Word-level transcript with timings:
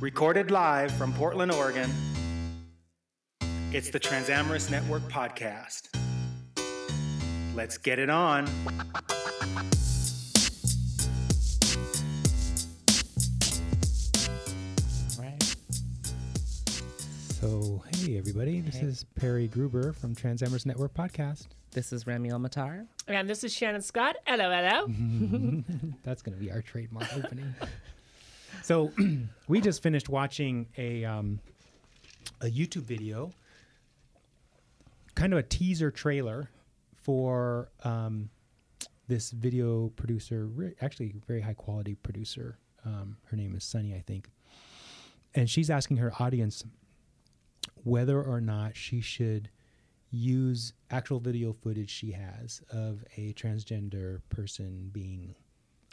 Recorded 0.00 0.50
live 0.50 0.90
from 0.92 1.12
Portland, 1.12 1.52
Oregon. 1.52 1.90
It's 3.72 3.90
the 3.90 4.00
Transamorous 4.00 4.70
Network 4.70 5.02
podcast. 5.10 5.88
Let's 7.54 7.76
get 7.78 7.98
it 7.98 8.08
on. 8.10 8.46
Right. 15.18 15.42
So, 17.40 17.82
hey 17.94 18.18
everybody, 18.18 18.60
this 18.60 18.76
Hey. 18.76 18.86
is 18.86 19.04
Perry 19.14 19.48
Gruber 19.48 19.92
from 19.92 20.14
Transamorous 20.14 20.66
Network 20.66 20.94
Podcast. 20.94 21.48
This 21.72 21.92
is 21.92 22.06
Remy 22.06 22.30
Matar. 22.30 22.86
And 23.06 23.28
this 23.28 23.44
is 23.44 23.52
Shannon 23.52 23.80
Scott. 23.82 24.16
Hello, 24.26 24.50
hello. 24.50 24.86
That's 26.02 26.22
going 26.22 26.36
to 26.36 26.42
be 26.42 26.50
our 26.50 26.62
trademark 26.62 27.14
opening. 27.16 27.54
So, 28.62 28.92
we 29.48 29.60
just 29.60 29.82
finished 29.82 30.08
watching 30.08 30.68
a 30.76 31.04
um, 31.04 31.40
a 32.40 32.46
YouTube 32.46 32.82
video, 32.82 33.32
kind 35.14 35.32
of 35.32 35.38
a 35.38 35.42
teaser 35.42 35.90
trailer 35.90 36.50
for 36.94 37.70
um, 37.84 38.30
this 39.08 39.30
video 39.30 39.88
producer, 39.96 40.46
re- 40.46 40.74
actually 40.80 41.14
very 41.26 41.40
high 41.40 41.54
quality 41.54 41.94
producer. 41.94 42.58
Um, 42.84 43.16
her 43.24 43.36
name 43.36 43.54
is 43.54 43.64
Sunny, 43.64 43.94
I 43.94 44.00
think, 44.06 44.30
and 45.34 45.48
she's 45.48 45.70
asking 45.70 45.98
her 45.98 46.12
audience 46.18 46.64
whether 47.84 48.22
or 48.22 48.40
not 48.40 48.76
she 48.76 49.00
should 49.00 49.50
use 50.10 50.72
actual 50.90 51.20
video 51.20 51.52
footage 51.52 51.90
she 51.90 52.12
has 52.12 52.62
of 52.70 53.04
a 53.16 53.32
transgender 53.34 54.20
person 54.28 54.90
being 54.92 55.34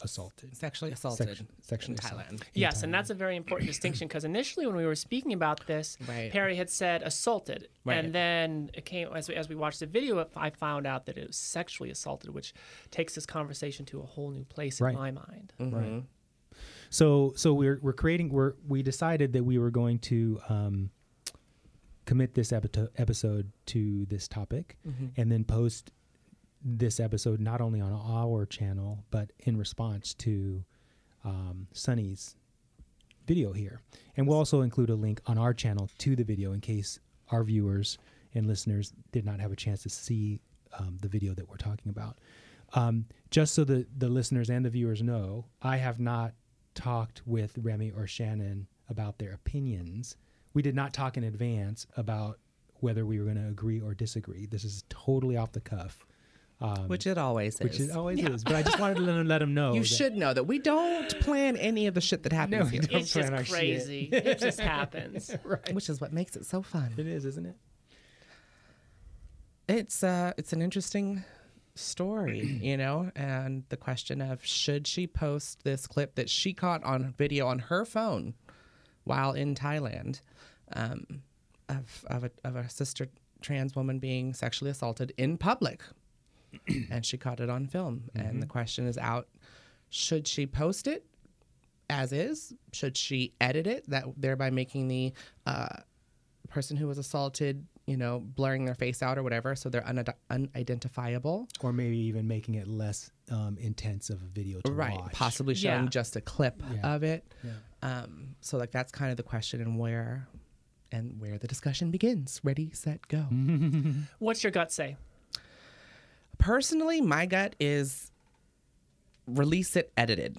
assaulted. 0.04 0.56
Sexually 0.56 0.92
assaulted 0.92 1.28
Section- 1.28 1.48
sexually 1.62 1.94
in 1.94 1.98
Thailand. 2.00 2.26
assaulted. 2.36 2.48
Yes, 2.54 2.84
and 2.84 2.94
that's 2.94 3.10
a 3.10 3.14
very 3.14 3.36
important 3.36 3.68
distinction 3.68 4.08
because 4.08 4.24
initially 4.24 4.66
when 4.68 4.76
we 4.76 4.86
were 4.86 4.96
speaking 4.96 5.34
about 5.34 5.66
this, 5.68 5.98
Right. 6.08 6.32
Perry 6.32 6.56
had 6.56 6.70
said 6.70 7.02
assaulted, 7.04 7.68
Right. 7.86 8.04
and 8.04 8.14
then 8.14 8.70
it 8.74 8.86
came 8.86 9.08
as 9.14 9.28
we, 9.30 9.36
as 9.36 9.50
we 9.50 9.56
watched 9.56 9.80
the 9.80 9.86
video, 9.88 10.28
I 10.36 10.50
found 10.52 10.86
out 10.88 11.06
that 11.08 11.18
it 11.18 11.28
was 11.28 11.38
sexually 11.38 11.90
assaulted, 11.90 12.34
which 12.34 12.54
takes 12.92 13.16
this 13.16 13.26
conversation 13.26 13.86
to 13.88 14.00
a 14.02 14.06
whole 14.06 14.32
new 14.32 14.46
place 14.46 14.80
Right. 14.82 14.94
in 14.94 15.00
my 15.00 15.12
mind. 15.12 15.54
Right. 15.60 16.04
So 16.90 17.34
so 17.36 17.54
we're 17.54 17.80
we're 17.82 17.94
creating 17.94 18.30
we're 18.30 18.54
we 18.68 18.82
decided 18.82 19.34
that 19.34 19.44
we 19.44 19.58
were 19.58 19.72
going 19.72 20.00
to 20.00 20.40
um, 20.50 20.90
commit 22.06 22.34
this 22.34 22.54
epi- 22.54 22.88
episode 22.96 23.52
to 23.68 24.06
this 24.06 24.28
topic 24.28 24.78
and 25.18 25.30
then 25.32 25.44
post 25.44 25.92
this 26.64 27.00
episode 27.00 27.40
not 27.40 27.62
only 27.62 27.80
on 27.82 27.94
our 27.94 28.46
channel 28.46 29.04
but 29.12 29.32
in 29.40 29.58
response 29.58 30.14
to 30.16 30.64
um, 31.24 31.68
Sunny's 31.74 32.36
video 33.26 33.52
here. 33.52 33.82
And 34.16 34.28
we'll 34.28 34.38
also 34.38 34.62
include 34.62 34.90
a 34.90 34.96
link 34.96 35.22
on 35.26 35.38
our 35.38 35.54
channel 35.54 35.90
to 36.00 36.16
the 36.16 36.24
video 36.24 36.54
in 36.54 36.62
case 36.62 37.00
our 37.30 37.44
viewers 37.44 37.98
and 38.34 38.48
listeners 38.48 38.94
did 39.12 39.26
not 39.26 39.40
have 39.40 39.52
a 39.52 39.56
chance 39.56 39.84
to 39.84 39.90
see 39.90 40.40
um, 40.80 40.98
the 41.02 41.08
video 41.08 41.34
that 41.34 41.50
we're 41.50 41.58
talking 41.58 41.90
about. 41.90 42.18
Um, 42.74 43.06
just 43.32 43.54
so 43.54 43.64
the, 43.64 43.86
the 43.98 44.10
listeners 44.10 44.50
and 44.50 44.66
the 44.66 44.70
viewers 44.70 45.02
know, 45.02 45.46
I 45.62 45.78
have 45.78 46.00
not 46.00 46.34
talked 46.76 47.22
with 47.26 47.58
Remy 47.58 47.92
or 47.92 48.08
Shannon 48.08 48.68
about 48.90 49.20
their 49.20 49.34
opinions. 49.34 50.16
We 50.54 50.62
did 50.62 50.76
not 50.76 50.94
talk 50.94 51.18
in 51.18 51.24
advance 51.24 51.88
about 51.98 52.40
whether 52.80 53.06
we 53.06 53.20
were 53.20 53.26
going 53.26 53.44
to 53.44 53.50
agree 53.50 53.82
or 53.82 53.94
disagree. 53.94 54.46
This 54.46 54.64
is 54.64 54.84
totally 54.90 55.36
off 55.36 55.52
the 55.52 55.62
cuff, 55.62 56.06
um, 56.60 56.88
Which 56.88 57.06
it 57.06 57.18
always 57.20 57.60
which 57.60 57.74
is. 57.74 57.80
Which 57.82 57.90
it 57.90 57.96
always 57.96 58.24
is. 58.24 58.44
But 58.44 58.56
I 58.56 58.64
just 58.64 58.80
wanted 58.80 58.96
to 58.96 59.02
let, 59.02 59.26
let 59.26 59.38
them 59.40 59.54
know. 59.54 59.74
you 59.74 59.82
that- 59.82 59.86
should 59.88 60.16
know 60.16 60.34
that 60.34 60.46
we 60.46 60.58
don't 60.58 61.08
plan 61.20 61.56
any 61.58 61.86
of 61.88 61.94
the 61.94 62.02
shit 62.02 62.24
that 62.24 62.34
happens 62.34 62.64
No, 62.64 62.66
here, 62.66 62.82
we 62.82 62.88
don't. 62.88 63.02
It's 63.02 63.14
just 63.14 63.28
plan 63.28 63.38
our 63.38 63.46
shit. 63.46 63.54
crazy. 63.56 64.10
it 64.12 64.40
just 64.40 64.60
happens. 64.60 65.36
right. 65.44 65.74
which 65.74 65.88
is 65.90 66.02
what 66.02 66.12
makes 66.14 66.36
it 66.36 66.46
so 66.46 66.62
fun. 66.64 66.94
It 66.98 67.06
is, 67.08 67.26
isn't 67.26 67.46
it? 67.46 67.56
It's 69.68 70.04
uh, 70.04 70.34
it's 70.38 70.54
an 70.54 70.62
interesting 70.62 71.24
story, 71.76 72.40
you 72.62 72.78
know, 72.78 73.12
and 73.16 73.64
the 73.70 73.78
question 73.78 74.22
of 74.22 74.46
should 74.46 74.88
she 74.88 75.08
post 75.08 75.64
this 75.64 75.86
clip 75.88 76.16
that 76.16 76.30
she 76.30 76.54
caught 76.54 76.84
on 76.84 77.14
video 77.18 77.48
on 77.48 77.60
her 77.60 77.86
phone 77.86 78.34
while 79.04 79.34
in 79.34 79.56
Thailand 79.56 80.22
um, 80.74 81.06
of 81.70 82.06
of 82.08 82.24
a, 82.24 82.32
of 82.44 82.56
a 82.56 82.70
sister 82.70 83.08
trans 83.42 83.76
woman 83.76 84.00
being 84.00 84.34
sexually 84.34 84.72
assaulted 84.72 85.14
in 85.18 85.38
public, 85.38 85.82
and 86.92 87.06
she 87.06 87.18
caught 87.18 87.40
it 87.40 87.50
on 87.50 87.68
film. 87.68 88.04
And 88.16 88.42
the 88.42 88.48
question 88.48 88.88
is 88.88 88.98
out: 88.98 89.28
should 89.90 90.28
she 90.28 90.46
post 90.46 90.88
it 90.88 91.06
as 91.90 92.12
is? 92.12 92.54
Should 92.74 92.98
she 92.98 93.34
edit 93.42 93.68
it 93.68 93.90
that 93.90 94.06
thereby 94.18 94.50
making 94.50 94.88
the 94.88 95.14
uh, 95.46 95.68
person 96.50 96.78
who 96.78 96.88
was 96.88 96.98
assaulted, 96.98 97.66
you 97.86 97.98
know, 97.98 98.20
blurring 98.20 98.66
their 98.66 98.76
face 98.76 99.02
out 99.02 99.18
or 99.18 99.24
whatever, 99.24 99.56
so 99.56 99.70
they're 99.70 99.86
unid- 99.88 100.14
unidentifiable. 100.30 101.48
Or 101.62 101.72
maybe 101.74 101.98
even 101.98 102.28
making 102.28 102.56
it 102.56 102.68
less 102.68 103.12
um, 103.32 103.58
intense 103.60 104.10
of 104.10 104.22
a 104.22 104.26
video 104.26 104.60
to 104.62 104.72
right. 104.72 104.98
watch. 105.00 105.14
Possibly 105.14 105.56
showing 105.56 105.84
Yeah. 105.84 105.90
just 105.90 106.16
a 106.16 106.22
clip 106.22 106.62
Yeah. 106.74 106.96
of 106.96 107.04
it. 107.04 107.26
Yeah. 107.44 107.52
Um, 107.84 108.36
so 108.42 108.58
like 108.58 108.72
that's 108.72 108.92
kind 108.92 109.12
of 109.12 109.18
the 109.18 109.24
question 109.24 109.62
and 109.62 109.78
where 109.78 110.28
and 110.92 111.20
where 111.20 111.38
the 111.38 111.48
discussion 111.48 111.92
begins. 111.92 112.40
Ready, 112.44 112.72
set, 112.74 113.08
go. 113.08 113.20
What's 114.20 114.44
your 114.44 114.52
gut 114.52 114.72
say? 114.72 114.96
Personally, 116.48 117.02
my 117.02 117.26
gut 117.26 117.58
is 117.60 118.10
release 119.26 119.76
it 119.76 119.92
edited. 119.98 120.38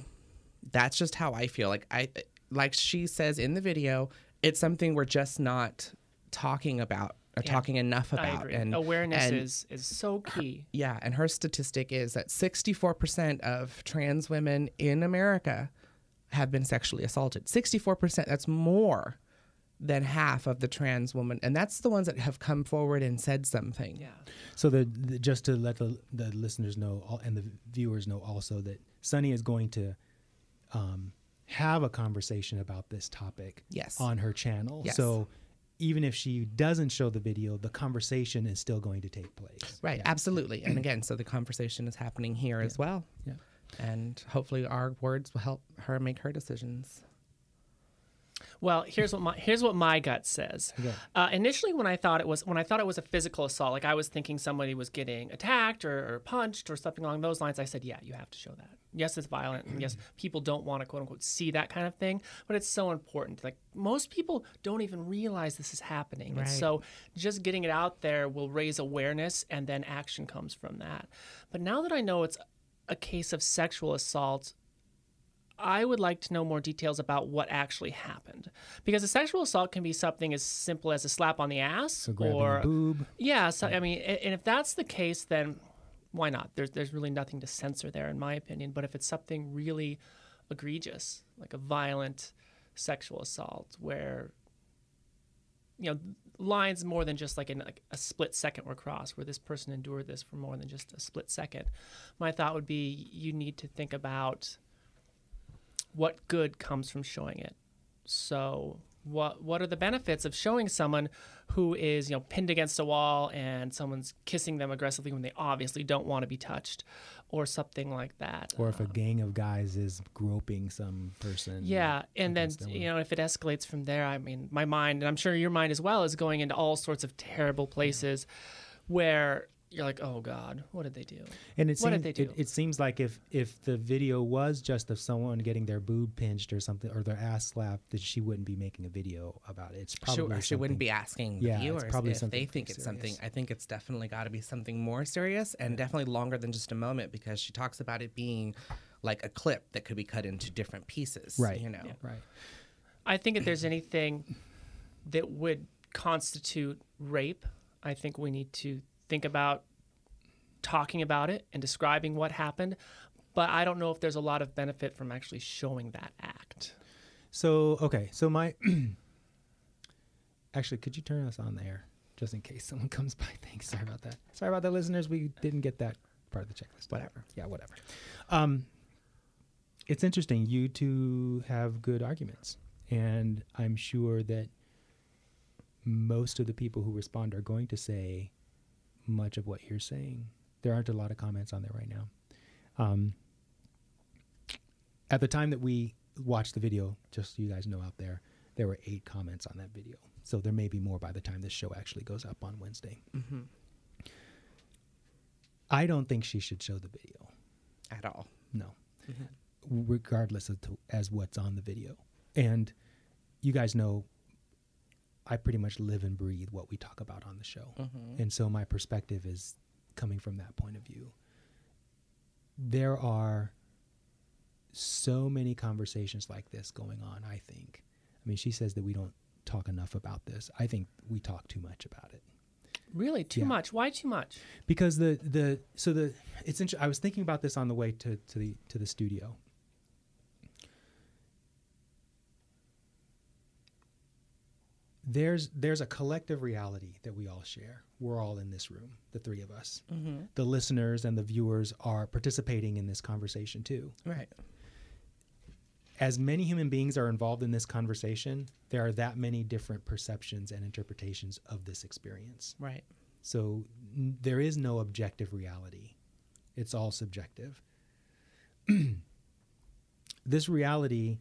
That's 0.72 0.96
just 0.96 1.14
how 1.14 1.34
I 1.34 1.48
feel. 1.48 1.68
Like 1.68 1.84
I 1.90 2.08
like 2.50 2.72
she 2.72 3.06
says 3.06 3.38
in 3.38 3.52
the 3.52 3.60
video, 3.60 4.08
it's 4.42 4.58
something 4.58 4.94
we're 4.94 5.04
just 5.04 5.38
not 5.38 5.92
talking 6.30 6.80
about 6.80 7.16
or 7.36 7.42
Yeah. 7.44 7.52
talking 7.52 7.76
enough 7.76 8.14
about. 8.14 8.50
And 8.50 8.74
Awareness 8.74 9.26
and- 9.26 9.36
is 9.36 9.66
is 9.68 9.84
so 9.86 10.20
key. 10.20 10.64
Yeah, 10.72 10.98
and 11.02 11.12
her 11.16 11.28
statistic 11.28 11.92
is 11.92 12.14
that 12.14 12.30
64% 12.30 13.42
of 13.42 13.84
trans 13.84 14.30
women 14.30 14.70
in 14.78 15.02
America 15.02 15.70
have 16.28 16.50
been 16.50 16.64
sexually 16.64 17.04
assaulted. 17.04 17.48
64%, 17.48 18.28
that's 18.28 18.48
more 18.48 19.18
than 19.80 20.02
half 20.02 20.46
of 20.46 20.60
the 20.60 20.68
trans 20.68 21.14
women. 21.14 21.38
And 21.42 21.54
that's 21.54 21.80
the 21.80 21.88
ones 21.90 22.06
that 22.06 22.18
have 22.18 22.38
come 22.38 22.64
forward 22.64 23.02
and 23.02 23.20
said 23.20 23.46
something. 23.46 23.96
Yeah. 23.96 24.08
So 24.56 24.70
the, 24.70 24.84
the 24.84 25.18
just 25.18 25.44
to 25.44 25.56
let 25.56 25.76
the, 25.76 25.98
the 26.12 26.30
listeners 26.34 26.76
know 26.76 27.04
all, 27.08 27.20
and 27.24 27.36
the 27.36 27.44
viewers 27.72 28.06
know 28.08 28.18
also 28.18 28.60
that 28.62 28.80
Sunny 29.02 29.30
is 29.32 29.42
going 29.42 29.68
to 29.70 29.94
um, 30.74 31.12
have 31.46 31.82
a 31.82 31.88
conversation 31.88 32.58
about 32.60 32.90
this 32.90 33.08
topic 33.08 33.62
Yes. 33.70 34.00
on 34.00 34.18
her 34.18 34.32
channel. 34.32 34.82
Yes. 34.84 34.96
So 34.96 35.28
even 35.78 36.02
if 36.02 36.14
she 36.14 36.44
doesn't 36.44 36.88
show 36.88 37.08
the 37.08 37.20
video, 37.20 37.56
the 37.56 37.68
conversation 37.68 38.46
is 38.46 38.58
still 38.58 38.80
going 38.80 39.00
to 39.02 39.08
take 39.08 39.34
place. 39.36 39.78
Right, 39.80 40.02
absolutely. 40.04 40.64
And 40.64 40.76
again, 40.76 41.02
so 41.02 41.14
the 41.14 41.22
conversation 41.24 41.86
is 41.86 41.94
happening 41.94 42.34
here 42.34 42.60
as 42.60 42.76
well. 42.76 43.04
Yeah. 43.24 43.34
And 43.78 44.20
hopefully 44.28 44.66
our 44.66 44.96
words 45.00 45.32
will 45.32 45.40
help 45.40 45.62
her 45.78 46.00
make 46.00 46.18
her 46.18 46.32
decisions. 46.32 47.02
Well, 48.60 48.84
here's 48.86 49.12
what 49.12 49.22
my 49.22 49.34
here's 49.36 49.62
what 49.62 49.74
my 49.74 50.00
gut 50.00 50.26
says. 50.26 50.72
Okay. 50.78 50.92
Uh, 51.14 51.28
initially, 51.32 51.72
when 51.72 51.86
I 51.86 51.96
thought 51.96 52.20
it 52.20 52.28
was 52.28 52.46
when 52.46 52.58
I 52.58 52.62
thought 52.62 52.80
it 52.80 52.86
was 52.86 52.98
a 52.98 53.02
physical 53.02 53.44
assault, 53.44 53.72
like 53.72 53.84
I 53.84 53.94
was 53.94 54.08
thinking 54.08 54.38
somebody 54.38 54.74
was 54.74 54.90
getting 54.90 55.30
attacked 55.32 55.84
or, 55.84 56.14
or 56.14 56.18
punched 56.20 56.70
or 56.70 56.76
something 56.76 57.04
along 57.04 57.20
those 57.20 57.40
lines, 57.40 57.58
I 57.58 57.64
said, 57.64 57.84
yeah, 57.84 57.98
you 58.02 58.12
have 58.14 58.30
to 58.30 58.38
show 58.38 58.50
that. 58.56 58.70
Yes, 58.94 59.18
it's 59.18 59.26
violent, 59.26 59.66
and 59.66 59.80
yes, 59.82 59.96
people 60.16 60.40
don't 60.40 60.64
want 60.64 60.80
to 60.80 60.86
quote 60.86 61.02
unquote 61.02 61.22
see 61.22 61.50
that 61.50 61.68
kind 61.68 61.86
of 61.86 61.94
thing, 61.96 62.22
but 62.46 62.56
it's 62.56 62.68
so 62.68 62.90
important. 62.90 63.44
Like 63.44 63.56
most 63.74 64.10
people 64.10 64.44
don't 64.62 64.80
even 64.80 65.06
realize 65.06 65.56
this 65.56 65.74
is 65.74 65.80
happening, 65.80 66.36
and 66.38 66.48
so 66.48 66.82
just 67.14 67.42
getting 67.42 67.64
it 67.64 67.70
out 67.70 68.00
there 68.00 68.28
will 68.28 68.48
raise 68.48 68.78
awareness, 68.78 69.44
and 69.50 69.66
then 69.66 69.84
action 69.84 70.26
comes 70.26 70.54
from 70.54 70.78
that. 70.78 71.06
But 71.50 71.60
now 71.60 71.82
that 71.82 71.92
I 71.92 72.00
know 72.00 72.22
it's 72.22 72.38
a 72.88 72.96
case 72.96 73.34
of 73.34 73.42
sexual 73.42 73.92
assault, 73.92 74.54
I 75.58 75.84
would 75.84 76.00
like 76.00 76.20
to 76.22 76.32
know 76.32 76.44
more 76.44 76.60
details 76.60 76.98
about 76.98 77.28
what 77.28 77.48
actually 77.50 77.90
happened. 77.90 78.50
Because 78.84 79.02
a 79.02 79.08
sexual 79.08 79.42
assault 79.42 79.72
can 79.72 79.82
be 79.82 79.92
something 79.92 80.32
as 80.32 80.42
simple 80.42 80.92
as 80.92 81.04
a 81.04 81.08
slap 81.08 81.40
on 81.40 81.48
the 81.48 81.60
ass 81.60 82.08
or 82.18 82.58
a 82.58 82.62
boob. 82.62 83.06
yeah, 83.18 83.50
so 83.50 83.66
I 83.66 83.80
mean, 83.80 83.98
and 83.98 84.34
if 84.34 84.44
that's 84.44 84.74
the 84.74 84.84
case 84.84 85.24
then 85.24 85.56
why 86.12 86.30
not? 86.30 86.50
There's 86.54 86.70
there's 86.70 86.94
really 86.94 87.10
nothing 87.10 87.40
to 87.40 87.46
censor 87.46 87.90
there 87.90 88.08
in 88.08 88.18
my 88.18 88.34
opinion, 88.34 88.70
but 88.70 88.84
if 88.84 88.94
it's 88.94 89.06
something 89.06 89.52
really 89.52 89.98
egregious, 90.50 91.22
like 91.38 91.52
a 91.52 91.58
violent 91.58 92.32
sexual 92.74 93.20
assault 93.20 93.76
where 93.80 94.30
you 95.78 95.92
know, 95.92 95.98
lines 96.38 96.84
more 96.84 97.04
than 97.04 97.16
just 97.16 97.36
like, 97.36 97.50
in, 97.50 97.58
like 97.58 97.82
a 97.90 97.96
split 97.96 98.34
second 98.34 98.64
were 98.66 98.74
crossed 98.74 99.16
where 99.16 99.24
this 99.24 99.38
person 99.38 99.72
endured 99.72 100.06
this 100.06 100.22
for 100.22 100.36
more 100.36 100.56
than 100.56 100.68
just 100.68 100.92
a 100.92 101.00
split 101.00 101.30
second. 101.30 101.70
My 102.18 102.32
thought 102.32 102.54
would 102.54 102.66
be 102.66 103.08
you 103.12 103.32
need 103.32 103.56
to 103.58 103.68
think 103.68 103.92
about 103.92 104.58
what 105.98 106.28
good 106.28 106.58
comes 106.58 106.90
from 106.90 107.02
showing 107.02 107.38
it. 107.40 107.54
So 108.04 108.80
what 109.04 109.42
what 109.42 109.60
are 109.62 109.66
the 109.66 109.76
benefits 109.76 110.24
of 110.24 110.34
showing 110.34 110.68
someone 110.68 111.08
who 111.52 111.74
is 111.74 112.10
you 112.10 112.16
know 112.16 112.20
pinned 112.28 112.50
against 112.50 112.78
a 112.78 112.84
wall 112.84 113.30
and 113.32 113.72
someone's 113.72 114.12
kissing 114.26 114.58
them 114.58 114.70
aggressively 114.70 115.12
when 115.12 115.22
they 115.22 115.32
obviously 115.36 115.82
don't 115.82 116.04
want 116.04 116.22
to 116.22 116.26
be 116.26 116.36
touched 116.36 116.84
or 117.30 117.46
something 117.46 117.90
like 117.90 118.16
that 118.18 118.52
Or 118.58 118.68
if 118.68 118.80
a 118.80 118.84
um, 118.84 118.90
gang 118.92 119.20
of 119.22 119.32
guys 119.32 119.76
is 119.76 120.02
groping 120.12 120.68
some 120.68 121.12
person. 121.20 121.60
yeah 121.62 122.02
and 122.16 122.36
then 122.36 122.50
you 122.68 122.86
know 122.88 122.98
if 122.98 123.12
it 123.12 123.18
escalates 123.18 123.66
from 123.66 123.84
there 123.86 124.04
i 124.04 124.18
mean 124.18 124.48
my 124.50 124.66
mind 124.66 125.02
and 125.02 125.08
i'm 125.08 125.16
sure 125.16 125.34
your 125.34 125.48
mind 125.50 125.70
as 125.72 125.80
well 125.80 126.02
is 126.04 126.14
going 126.14 126.40
into 126.40 126.54
all 126.54 126.76
sorts 126.76 127.02
of 127.02 127.16
terrible 127.16 127.66
places 127.66 128.26
where 128.88 129.48
you're 129.70 129.84
like 129.84 130.00
oh 130.02 130.20
god 130.20 130.64
what 130.72 130.84
did 130.84 130.94
they 130.94 131.02
do 131.02 131.18
And 131.58 131.70
it 131.70 131.78
What 131.80 131.90
did 131.90 132.02
seems 132.02 132.02
they 132.02 132.12
do? 132.24 132.32
it 132.36 132.48
seems 132.48 132.80
like 132.80 133.00
if 133.00 133.20
if 133.30 133.60
the 133.62 133.76
video 133.76 134.22
was 134.22 134.62
just 134.62 134.90
of 134.90 134.98
someone 134.98 135.38
getting 135.38 135.66
their 135.66 135.80
boob 135.80 136.16
pinched 136.16 136.52
or 136.52 136.60
something 136.60 136.90
or 136.90 137.02
their 137.02 137.18
ass 137.18 137.46
slapped, 137.48 137.90
that 137.90 138.00
she 138.00 138.20
wouldn't 138.20 138.46
be 138.46 138.56
making 138.56 138.86
a 138.86 138.88
video 138.88 139.40
about 139.46 139.74
it. 139.74 139.78
It's 139.80 139.92
She, 139.92 139.98
probably 140.00 140.40
she 140.40 140.54
wouldn't 140.54 140.78
be 140.78 140.88
asking 140.90 141.38
Yeah, 141.40 141.40
the 141.40 141.52
it's 141.54 141.60
viewers 141.62 141.84
probably 141.90 142.12
if 142.12 142.20
they 142.20 142.46
think 142.46 142.70
it's 142.70 142.82
something. 142.82 143.14
I 143.22 143.28
think 143.28 143.50
it's 143.50 143.66
definitely 143.66 144.08
got 144.08 144.24
to 144.24 144.30
be 144.30 144.40
something 144.40 144.80
more 144.80 145.04
serious 145.04 145.54
and 145.54 145.76
definitely 145.76 146.10
longer 146.10 146.38
than 146.38 146.50
just 146.52 146.72
a 146.72 146.74
moment 146.74 147.12
because 147.12 147.38
she 147.38 147.52
talks 147.52 147.80
about 147.80 148.00
it 148.00 148.14
being 148.14 148.54
like 149.02 149.22
a 149.24 149.28
clip 149.28 149.70
that 149.72 149.84
could 149.84 149.96
be 149.96 150.04
cut 150.04 150.24
into 150.24 150.50
different 150.50 150.86
pieces. 150.86 151.36
Right. 151.38 151.60
You 151.60 151.68
know. 151.70 151.84
right. 152.02 152.22
I 153.04 153.16
think 153.18 153.36
if 153.36 153.44
there's 153.44 153.64
anything 153.64 154.24
that 155.10 155.30
would 155.30 155.66
constitute 155.92 156.80
rape, 156.98 157.44
I 157.82 157.94
think 157.94 158.18
we 158.18 158.30
need 158.30 158.52
to 158.54 158.80
think 159.08 159.24
about 159.24 159.64
talking 160.62 161.02
about 161.02 161.30
it 161.30 161.46
and 161.52 161.60
describing 161.60 162.14
what 162.14 162.32
happened. 162.32 162.76
But 163.34 163.50
I 163.50 163.64
don't 163.64 163.78
know 163.78 163.90
if 163.90 164.00
there's 164.00 164.16
a 164.16 164.20
lot 164.20 164.42
of 164.42 164.54
benefit 164.54 164.96
from 164.96 165.12
actually 165.12 165.38
showing 165.38 165.90
that 165.92 166.12
act. 166.20 166.74
So 167.30 167.78
okay, 167.80 168.08
so 168.12 168.28
my 168.28 168.54
actually, 170.54 170.78
could 170.78 170.96
you 170.96 171.02
turn 171.02 171.26
us 171.26 171.38
on 171.38 171.54
the 171.54 171.62
air 171.62 171.84
just 172.16 172.34
in 172.34 172.40
case 172.40 172.66
someone 172.66 172.88
comes 172.98 173.14
by? 173.14 173.26
Thanks. 173.42 173.68
Sorry 173.68 173.82
about 173.82 174.02
that. 174.02 174.16
Sorry 174.32 174.48
about 174.48 174.62
that, 174.62 174.72
listeners. 174.72 175.08
We 175.08 175.30
didn't 175.40 175.60
get 175.60 175.78
that 175.78 175.96
part 176.30 176.44
of 176.44 176.48
the 176.48 176.54
checklist. 176.54 176.90
Whatever. 176.90 177.24
Yeah, 177.36 177.46
whatever. 177.46 177.74
Um, 178.30 178.66
it's 179.86 180.04
interesting. 180.04 180.46
You 180.46 180.68
two 180.68 181.44
have 181.48 181.80
good 181.80 182.02
arguments, 182.02 182.56
and 182.90 183.44
I'm 183.56 183.76
sure 183.76 184.22
that 184.24 184.48
most 185.84 186.38
of 186.40 186.46
the 186.46 186.52
people 186.52 186.82
who 186.82 186.90
respond 186.90 187.34
are 187.34 187.40
going 187.40 187.66
to 187.68 187.76
say 187.76 188.30
much 189.08 189.36
of 189.36 189.46
what 189.46 189.60
you're 189.68 189.78
saying. 189.78 190.26
There 190.62 190.74
aren't 190.74 190.88
a 190.88 190.92
lot 190.92 191.10
of 191.10 191.16
comments 191.16 191.52
on 191.52 191.62
there 191.62 191.70
right 191.74 191.88
now. 191.88 192.08
Um, 192.82 193.14
at 195.10 195.20
the 195.20 195.28
time 195.28 195.50
that 195.50 195.60
we 195.60 195.94
watched 196.24 196.54
the 196.54 196.60
video, 196.60 196.96
just 197.10 197.36
so 197.36 197.42
you 197.42 197.48
guys 197.48 197.66
know 197.66 197.80
out 197.80 197.96
there, 197.96 198.20
there 198.56 198.66
were 198.66 198.78
eight 198.86 199.04
comments 199.04 199.46
on 199.46 199.56
that 199.58 199.70
video. 199.72 199.96
So 200.24 200.38
there 200.38 200.52
may 200.52 200.68
be 200.68 200.78
more 200.78 200.98
by 200.98 201.12
the 201.12 201.20
time 201.20 201.40
this 201.40 201.52
show 201.52 201.72
actually 201.76 202.02
goes 202.04 202.24
up 202.24 202.36
on 202.42 202.58
Wednesday. 202.58 203.00
hmm 203.12 203.40
I 205.70 205.86
don't 205.86 206.08
think 206.08 206.24
she 206.24 206.40
should 206.40 206.62
show 206.62 206.78
the 206.78 206.88
video. 206.88 207.28
At 207.90 208.04
all. 208.06 208.26
No, 208.54 208.74
regardless 209.70 210.48
of 210.48 210.60
to, 210.62 210.78
as 210.90 211.10
what's 211.10 211.36
on 211.36 211.56
the 211.56 211.62
video. 211.62 211.96
And 212.34 212.72
you 213.42 213.52
guys 213.52 213.74
know, 213.74 214.04
I 215.28 215.36
pretty 215.36 215.58
much 215.58 215.78
live 215.78 216.04
and 216.04 216.16
breathe 216.16 216.48
what 216.50 216.70
we 216.70 216.76
talk 216.76 217.00
about 217.00 217.24
on 217.26 217.36
the 217.38 217.44
show, 217.44 217.74
Mhm. 217.78 218.18
and 218.20 218.32
so 218.32 218.48
my 218.48 218.64
perspective 218.64 219.26
is 219.26 219.54
coming 219.94 220.18
from 220.18 220.36
that 220.38 220.56
point 220.56 220.76
of 220.76 220.82
view. 220.82 221.12
There 222.56 222.96
are 222.98 223.52
so 224.72 225.28
many 225.30 225.54
conversations 225.54 226.28
like 226.28 226.50
this 226.50 226.70
going 226.70 227.02
on. 227.02 227.24
I 227.24 227.38
think. 227.46 227.84
I 228.24 228.28
mean, 228.28 228.36
she 228.36 228.50
says 228.50 228.74
that 228.74 228.84
we 228.84 228.92
don't 228.92 229.14
talk 229.44 229.68
enough 229.68 229.94
about 229.94 230.26
this. 230.26 230.50
I 230.58 230.66
think 230.66 230.88
we 231.08 231.18
talk 231.20 231.48
too 231.48 231.60
much 231.60 231.86
about 231.86 232.12
it 232.12 232.22
Really, 232.94 233.22
too 233.24 233.40
Yeah. 233.40 233.46
much. 233.46 233.72
Why 233.72 233.90
too 233.90 234.08
much? 234.08 234.38
because 234.66 234.96
the 234.96 235.18
the 235.22 235.60
so 235.74 235.92
the 235.92 236.14
it's 236.46 236.60
inter- 236.60 236.78
I 236.80 236.88
was 236.88 236.98
thinking 236.98 237.22
about 237.22 237.42
this 237.42 237.56
on 237.56 237.68
the 237.68 237.74
way 237.74 237.92
to 237.92 238.16
to 238.16 238.38
the 238.38 238.56
to 238.68 238.78
the 238.78 238.86
studio. 238.86 239.36
There's 245.10 245.48
there's 245.56 245.80
a 245.80 245.86
collective 245.86 246.42
reality 246.42 246.96
that 247.02 247.14
we 247.14 247.28
all 247.28 247.42
share. 247.42 247.82
We're 247.98 248.20
all 248.20 248.38
in 248.38 248.50
this 248.50 248.70
room, 248.70 248.90
the 249.12 249.18
three 249.18 249.40
of 249.40 249.50
us. 249.50 249.82
Mm-hmm. 249.90 250.24
The 250.34 250.44
listeners 250.44 251.06
and 251.06 251.16
the 251.16 251.22
viewers 251.22 251.72
are 251.80 252.06
participating 252.06 252.76
in 252.76 252.86
this 252.86 253.00
conversation 253.00 253.62
too. 253.62 253.90
Right. 254.04 254.28
As 255.98 256.18
many 256.18 256.44
human 256.44 256.68
beings 256.68 256.98
are 256.98 257.08
involved 257.08 257.42
in 257.42 257.50
this 257.50 257.64
conversation, 257.64 258.46
there 258.68 258.84
are 258.84 258.92
that 258.92 259.16
many 259.16 259.42
different 259.42 259.84
perceptions 259.86 260.52
and 260.52 260.62
interpretations 260.62 261.40
of 261.46 261.64
this 261.64 261.84
experience. 261.84 262.54
Right. 262.60 262.84
So 263.22 263.64
n- 263.96 264.18
there 264.20 264.40
is 264.40 264.58
no 264.58 264.78
objective 264.80 265.32
reality. 265.32 265.94
It's 266.54 266.74
all 266.74 266.90
subjective. 266.90 267.62
this 270.26 270.48
reality 270.50 271.18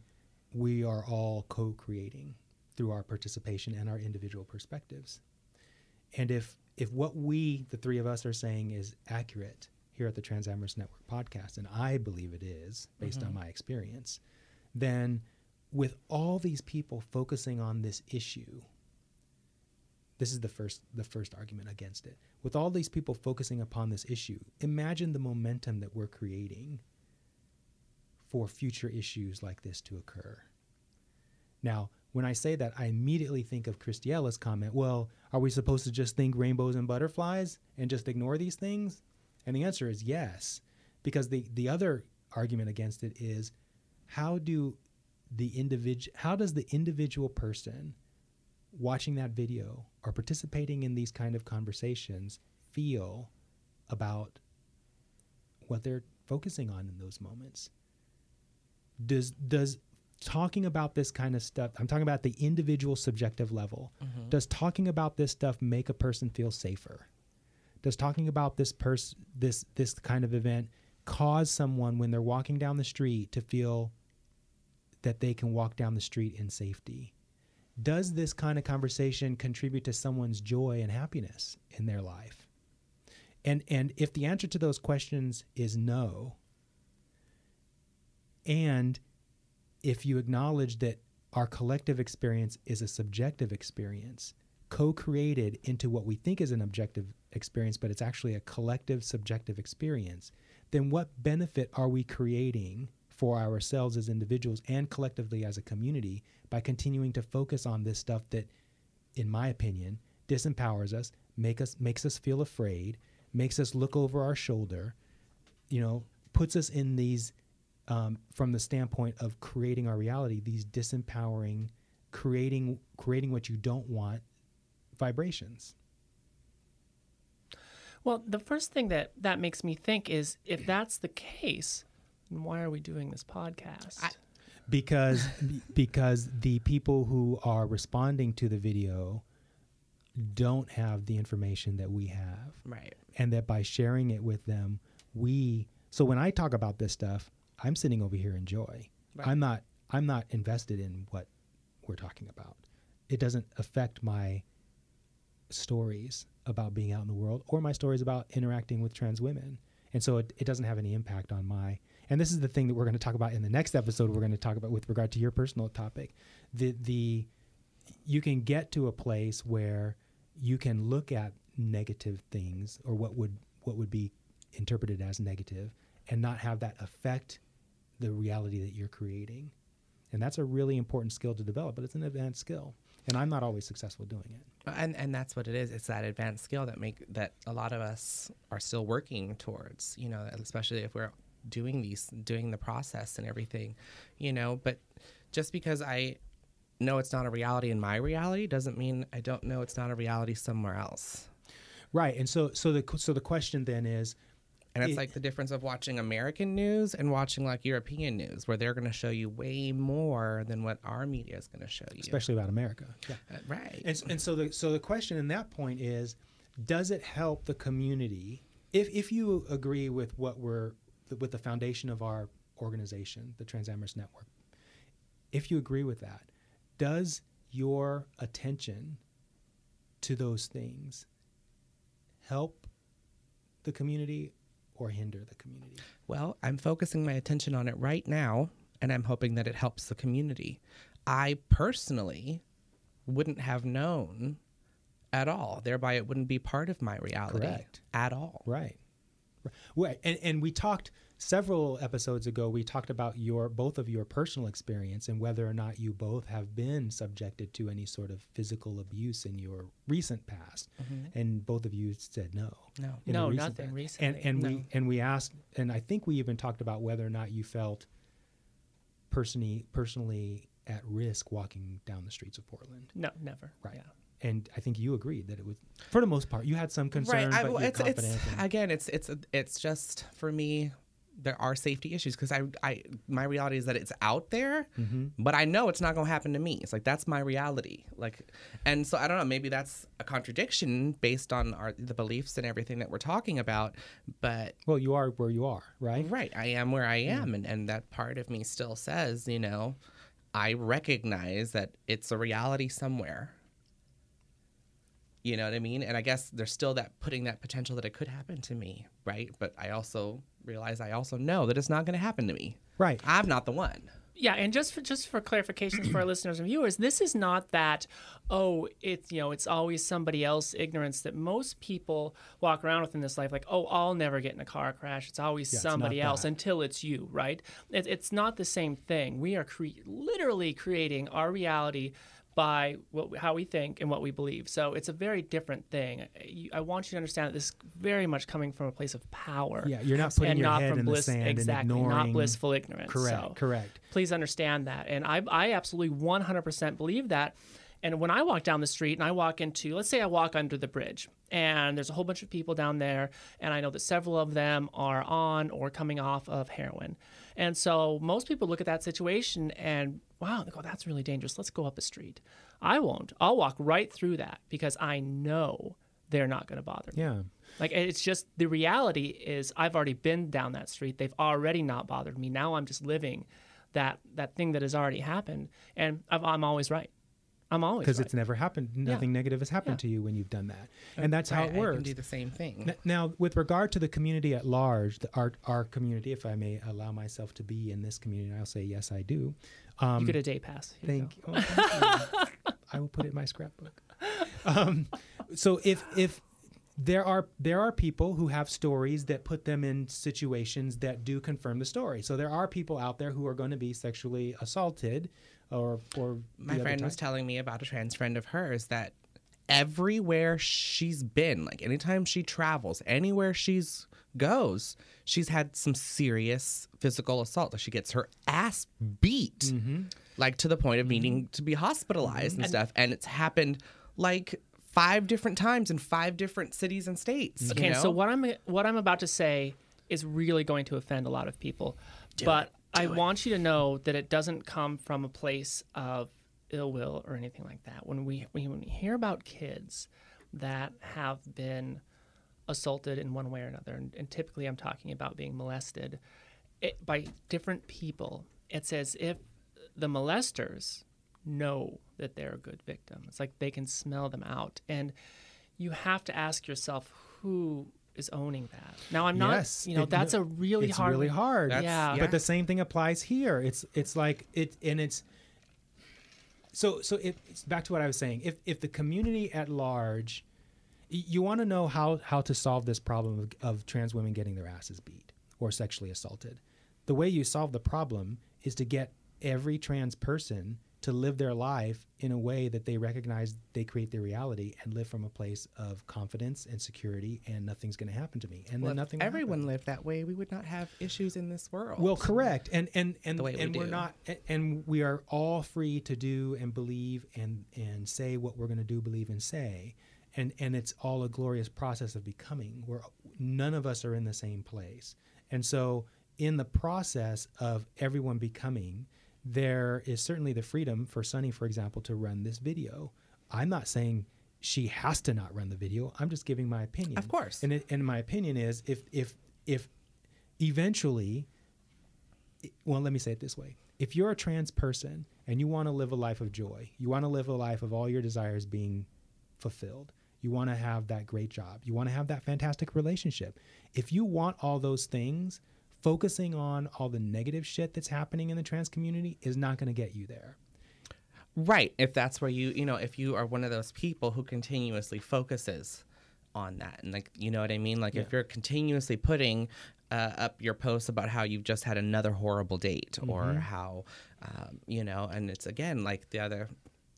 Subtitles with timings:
[0.52, 2.34] we are all co creating
[2.78, 5.18] through our participation and our individual perspectives.
[6.16, 10.14] And if, if what we, the three of us, are saying is accurate here at
[10.14, 13.40] the Trans Transamorous Network podcast, and I believe it is based on mm-hmm.
[13.40, 14.20] my experience,
[14.76, 15.20] then
[15.72, 18.62] with all these people focusing on this issue,
[20.18, 22.16] this is the first the first argument against it.
[22.44, 26.78] With all these people focusing upon this issue, imagine the momentum that we're creating
[28.30, 30.38] for future issues like this to occur.
[31.62, 35.84] Now, when I say that, I immediately think of Christiella's comment, well, are we supposed
[35.84, 39.02] to just think rainbows and butterflies and just ignore these things?
[39.46, 40.60] And the answer is yes,
[41.02, 43.52] because the the other argument against it is
[44.06, 44.76] how do
[45.34, 47.94] the individual how does the individual person
[48.78, 52.40] watching that video or participating in these kind of conversations
[52.70, 53.30] feel
[53.90, 54.38] about
[55.66, 57.70] what they're focusing on in those moments
[59.04, 59.78] does does
[60.20, 63.92] talking about this kind of stuff i'm talking about the individual subjective level.
[64.02, 64.28] Mm-hmm.
[64.30, 67.06] Does talking about this stuff make a person feel safer?
[67.82, 70.68] Does talking about this person this this kind of event
[71.04, 73.92] cause someone when they're walking down the street to feel
[75.02, 77.14] that they can walk down the street in safety?
[77.80, 82.48] Does this kind of conversation contribute to someone's joy and happiness in their life?
[83.44, 86.34] And and if the answer to those questions is no
[88.44, 88.98] and
[89.82, 91.00] if you acknowledge that
[91.34, 94.34] our collective experience is a subjective experience
[94.68, 99.58] co-created into what we think is an objective experience but it's actually a collective subjective
[99.58, 100.32] experience
[100.70, 106.22] then what benefit are we creating for ourselves as individuals and collectively as a community
[106.50, 108.48] by continuing to focus on this stuff that
[109.14, 112.96] in my opinion disempowers us make us makes us feel afraid
[113.32, 114.94] makes us look over our shoulder
[115.68, 117.32] you know puts us in these
[117.88, 121.68] um, from the standpoint of creating our reality these disempowering
[122.12, 124.20] creating creating what you don't want
[124.98, 125.74] vibrations
[128.04, 131.84] Well, the first thing that that makes me think is if that's the case,
[132.30, 134.02] then why are we doing this podcast?
[134.02, 134.10] I-
[134.70, 135.26] because
[135.74, 139.22] because the people who are responding to the video
[140.34, 142.94] don't have the information that we have Right.
[143.16, 144.80] and that by sharing it with them
[145.14, 147.30] we so when i talk about this stuff
[147.62, 148.88] i'm sitting over here in joy.
[149.14, 149.28] Right.
[149.28, 151.26] i'm not i'm not invested in what
[151.88, 152.56] we're talking about.
[153.08, 154.42] It doesn't affect my
[155.50, 159.58] stories about being out in the world or my stories about interacting with trans women.
[159.94, 161.78] And so it, it doesn't have any impact on my
[162.10, 164.10] and this is the thing that we're going to talk about in the next episode
[164.10, 166.14] we're going to talk about with regard to your personal topic.
[166.52, 167.26] The the
[168.06, 169.96] you can get to a place where
[170.40, 174.12] you can look at negative things or what would what would be
[174.52, 175.70] interpreted as negative
[176.08, 177.40] and not have that affect
[178.00, 179.50] the reality that you're creating
[180.12, 182.74] and that's a really important skill to develop but it's an advanced skill
[183.08, 184.42] and i'm not always successful doing it
[184.76, 185.70] And and that's what it is.
[185.70, 189.96] It's that advanced skill that make that a lot of us are still working towards.
[189.98, 191.12] You know, especially if we're
[191.48, 193.76] doing these, doing the process and everything.
[194.18, 194.78] You know, but
[195.32, 196.16] just because I
[196.80, 199.90] know it's not a reality in my reality doesn't mean I don't know it's not
[199.90, 201.28] a reality somewhere else.
[201.94, 204.16] right and so so the so the question then is
[204.74, 208.46] And it's It- like the difference of watching American news and watching like European news,
[208.46, 211.70] where they're going to show you way more than what our media is going to
[211.70, 212.00] show you.
[212.00, 213.82] especially about america yeah Uh, right.
[213.84, 216.16] And, and so the so the question in that point is,
[216.64, 220.72] does it help the community if if you agree with what we're
[221.20, 222.28] with the foundation of our
[222.60, 224.26] organization, the Transamorous Network?
[225.32, 226.22] If you agree with that,
[226.76, 228.98] does your attention
[230.02, 231.06] to those things
[232.26, 232.66] help
[233.64, 234.32] the community
[234.80, 235.76] or hinder the community?
[236.06, 239.86] Well, I'm focusing my attention on it right now, and I'm hoping that it helps
[239.86, 240.60] the community.
[241.06, 242.42] I personally
[243.06, 244.38] wouldn't have known
[245.12, 245.60] at all.
[245.64, 247.80] Thereby, it wouldn't be part of my reality Correct.
[247.94, 248.42] at all.
[248.46, 248.78] Right.
[249.76, 249.98] Right.
[250.04, 254.48] And, and we talked several episodes ago, we talked about your both of your personal
[254.48, 258.78] experience and whether or not you both have been subjected to any sort of physical
[258.80, 260.68] abuse in your recent past.
[260.82, 261.18] Mm-hmm.
[261.18, 262.52] And both of you said no.
[262.78, 262.94] No.
[263.04, 263.74] No, recent nothing past.
[263.74, 264.06] recently.
[264.22, 264.48] And and No.
[264.48, 267.42] we and we asked and I think we even talked about whether or not you
[267.44, 267.86] felt
[269.10, 272.92] personally personally at risk walking down the streets of Portland.
[272.94, 273.52] No, never.
[273.64, 273.74] Right.
[273.76, 273.82] Yeah.
[274.20, 275.56] And I think you agreed that it was
[275.90, 276.44] for the most part.
[276.44, 280.72] You had some concerns, I- but it's, it's again, it's it's it's just for me.
[281.20, 285.06] There are safety issues because I, I, my reality is that it's out there, Mm-hmm.
[285.18, 286.60] but I know it's not going to happen to me.
[286.62, 287.84] It's like that's my reality.
[287.96, 288.30] Like,
[288.64, 289.24] and so I don't know.
[289.24, 293.74] Maybe that's a contradiction based on our the beliefs and everything that we're talking about.
[294.20, 296.08] But well, you are where you are, right?
[296.08, 299.38] right, I am where I am, and and that part of me still says, you
[299.40, 299.74] know,
[300.34, 303.30] I recognize that it's a reality somewhere.
[305.28, 305.82] You know what I mean?
[305.82, 308.86] And I guess there's still that putting that potential that it could happen to me,
[309.04, 309.30] right?
[309.38, 312.56] But I also realize I also know that it's not going to happen to me.
[312.78, 313.00] Right.
[313.06, 313.90] I'm not the one.
[314.20, 317.52] Yeah, and just for just for clarifications for our listeners and viewers, this is not
[317.52, 317.86] that
[318.30, 322.94] oh, it's you know, it's always somebody else ignorance that most people walk around with
[322.96, 325.08] in this life like, "Oh, I'll never get in a car crash.
[325.08, 326.28] It's always Yeah, it's somebody else that.
[326.28, 327.40] until it's you," right?
[327.70, 329.20] It, it's not the same thing.
[329.20, 331.92] We are cre- literally creating our reality
[332.38, 334.48] by what, how we think and what we believe.
[334.48, 336.06] So it's a very different thing.
[336.52, 339.10] I want you to understand that this is very much coming from a place of
[339.10, 339.64] power.
[339.66, 341.80] Yeah, you're not putting and your not head from in the bliss, sand and exactly,
[341.80, 342.92] not blissful ignorance.
[342.92, 343.20] Correct.
[343.20, 343.80] So Correct.
[343.90, 347.34] please understand that and i, I absolutely 100% believe that
[347.82, 350.36] and when i walk down the street and i walk into let's say i walk
[350.36, 353.70] under the bridge and there's a whole bunch of people down there and i know
[353.70, 356.96] that several of them are on or coming off of heroin
[357.38, 361.38] and so most people look at that situation and wow they go that's really dangerous
[361.38, 362.20] let's go up a street
[362.60, 365.76] i won't i'll walk right through that because i know
[366.10, 367.20] they're not going to bother me Yeah.
[367.60, 370.96] like it's just the reality is I've already been down that street.
[370.98, 372.30] They've already not bothered me.
[372.30, 373.26] Now I'm just living
[373.74, 376.90] that that thing that has already happened, and I've, I'm always right.
[377.50, 378.04] I'm always Because right.
[378.06, 378.70] it's never happened.
[378.76, 379.78] Nothing negative has happened Yeah.
[379.82, 381.74] to you when you've done that, and that's how it works.
[381.74, 382.72] I can do the same thing.
[382.84, 386.60] Now, with regard to the community at large, the our our community, if I may
[386.66, 389.34] allow myself to be in this community, I'll say yes, I do.
[389.80, 390.74] Um, you get a day pass.
[390.82, 392.12] Here you Thank, oh, thank
[392.48, 392.52] you.
[392.72, 393.80] I will put it in my scrapbook.
[394.44, 394.86] Um,
[395.34, 396.20] so if if
[396.76, 401.18] there are there are people who have stories that put them in situations that do
[401.20, 402.02] confirm the story.
[402.02, 405.08] So there are people out there who are going to be sexually assaulted,
[405.50, 408.66] or or My the other friend was telling me about a trans friend of hers
[408.66, 408.92] that
[409.48, 413.86] everywhere she's been, like anytime she travels, anywhere she's
[414.16, 417.52] goes, she's had some serious physical assault.
[417.52, 418.66] Like she gets her ass
[419.00, 419.82] beat, Mm-hmm.
[420.16, 420.90] like to the point of mm-hmm.
[420.90, 422.42] needing to be hospitalized mm-hmm.
[422.42, 422.72] and, stuff.
[422.76, 423.58] And it's happened
[423.96, 424.40] like
[424.72, 427.44] five different times in five different cities and states.
[427.44, 427.64] Mm-hmm.
[427.64, 429.54] you Okay, so what I'm what I'm about to say
[429.88, 431.78] is really going to offend a lot of people,
[432.24, 436.10] but I want you to know that it doesn't come from a place of
[436.50, 437.86] ill will or anything like that.
[437.86, 439.88] When we when we hear about kids
[440.32, 441.80] that have been
[442.48, 445.98] assaulted in one way or another, and, and typically I'm talking about being molested
[446.60, 449.18] it, by different people, it's as if
[449.76, 450.84] the molesters
[451.24, 453.04] know that they're a good victim.
[453.06, 454.92] It's like they can smell them out, and
[455.56, 457.66] you have to ask yourself who
[457.98, 458.74] is owning that.
[458.90, 460.92] Now I'm not, Yes, you know, it- that's a really it's hard.
[460.92, 461.50] really hard.
[461.50, 461.96] That's- Yeah.
[461.98, 463.40] But the same thing applies here.
[463.40, 465.02] It's it's like it and it's
[466.52, 468.22] so so it, it's back to what I was saying.
[468.24, 470.24] If if the community at large,
[470.88, 474.34] you want to know how how to solve this problem of, of trans women getting
[474.34, 476.40] their asses beat or sexually assaulted.
[476.86, 481.34] The way you solve the problem is to get every trans person to live their
[481.34, 485.08] life in a way that they recognize they create their reality and live from a
[485.08, 488.78] place of confidence and security and nothing's going to happen to me and Well, then
[488.78, 491.80] if nothing will everyone lived that way, we would not have issues in this world.
[491.80, 493.70] Well, correct, and and and we and we're do.
[493.70, 493.94] not,
[494.28, 498.58] and we are all free to do and believe and and say what we're going
[498.58, 499.74] to do, believe and say,
[500.16, 502.62] and and it's all a glorious process of becoming.
[502.66, 502.82] Where
[503.18, 504.94] none of us are in the same place,
[505.30, 505.86] and so
[506.18, 508.86] in the process of everyone becoming,
[509.32, 512.92] there is certainly the freedom for Sunny, for example, to run this video.
[513.30, 514.06] I'm not saying
[514.40, 515.92] she has to not run the video.
[515.98, 516.96] I'm just giving my opinion.
[516.98, 517.42] Of course.
[517.42, 519.14] And it, and my opinion is if if
[519.46, 519.68] if
[520.40, 521.26] eventually
[522.64, 523.56] well, let me say it this way.
[523.78, 526.88] If you're a trans person and you want to live a life of joy, you
[526.88, 528.86] want to live a life of all your desires being
[529.38, 533.38] fulfilled, you want to have that great job, you want to have that fantastic relationship.
[533.74, 535.40] If you want all those things,
[535.82, 539.68] focusing on all the negative shit that's happening in the trans community is not going
[539.68, 540.36] to get you there.
[541.36, 541.72] Right.
[541.78, 544.98] If that's where you, you know, if you are one of those people who continuously
[544.98, 545.84] focuses
[546.34, 546.80] on that.
[546.82, 547.80] And, like, you know what I mean?
[547.80, 549.48] Like, if you're continuously putting
[549.90, 553.84] uh, up your posts about how you've just had another horrible date or how,
[554.22, 556.48] um, you know, and it's again like the other,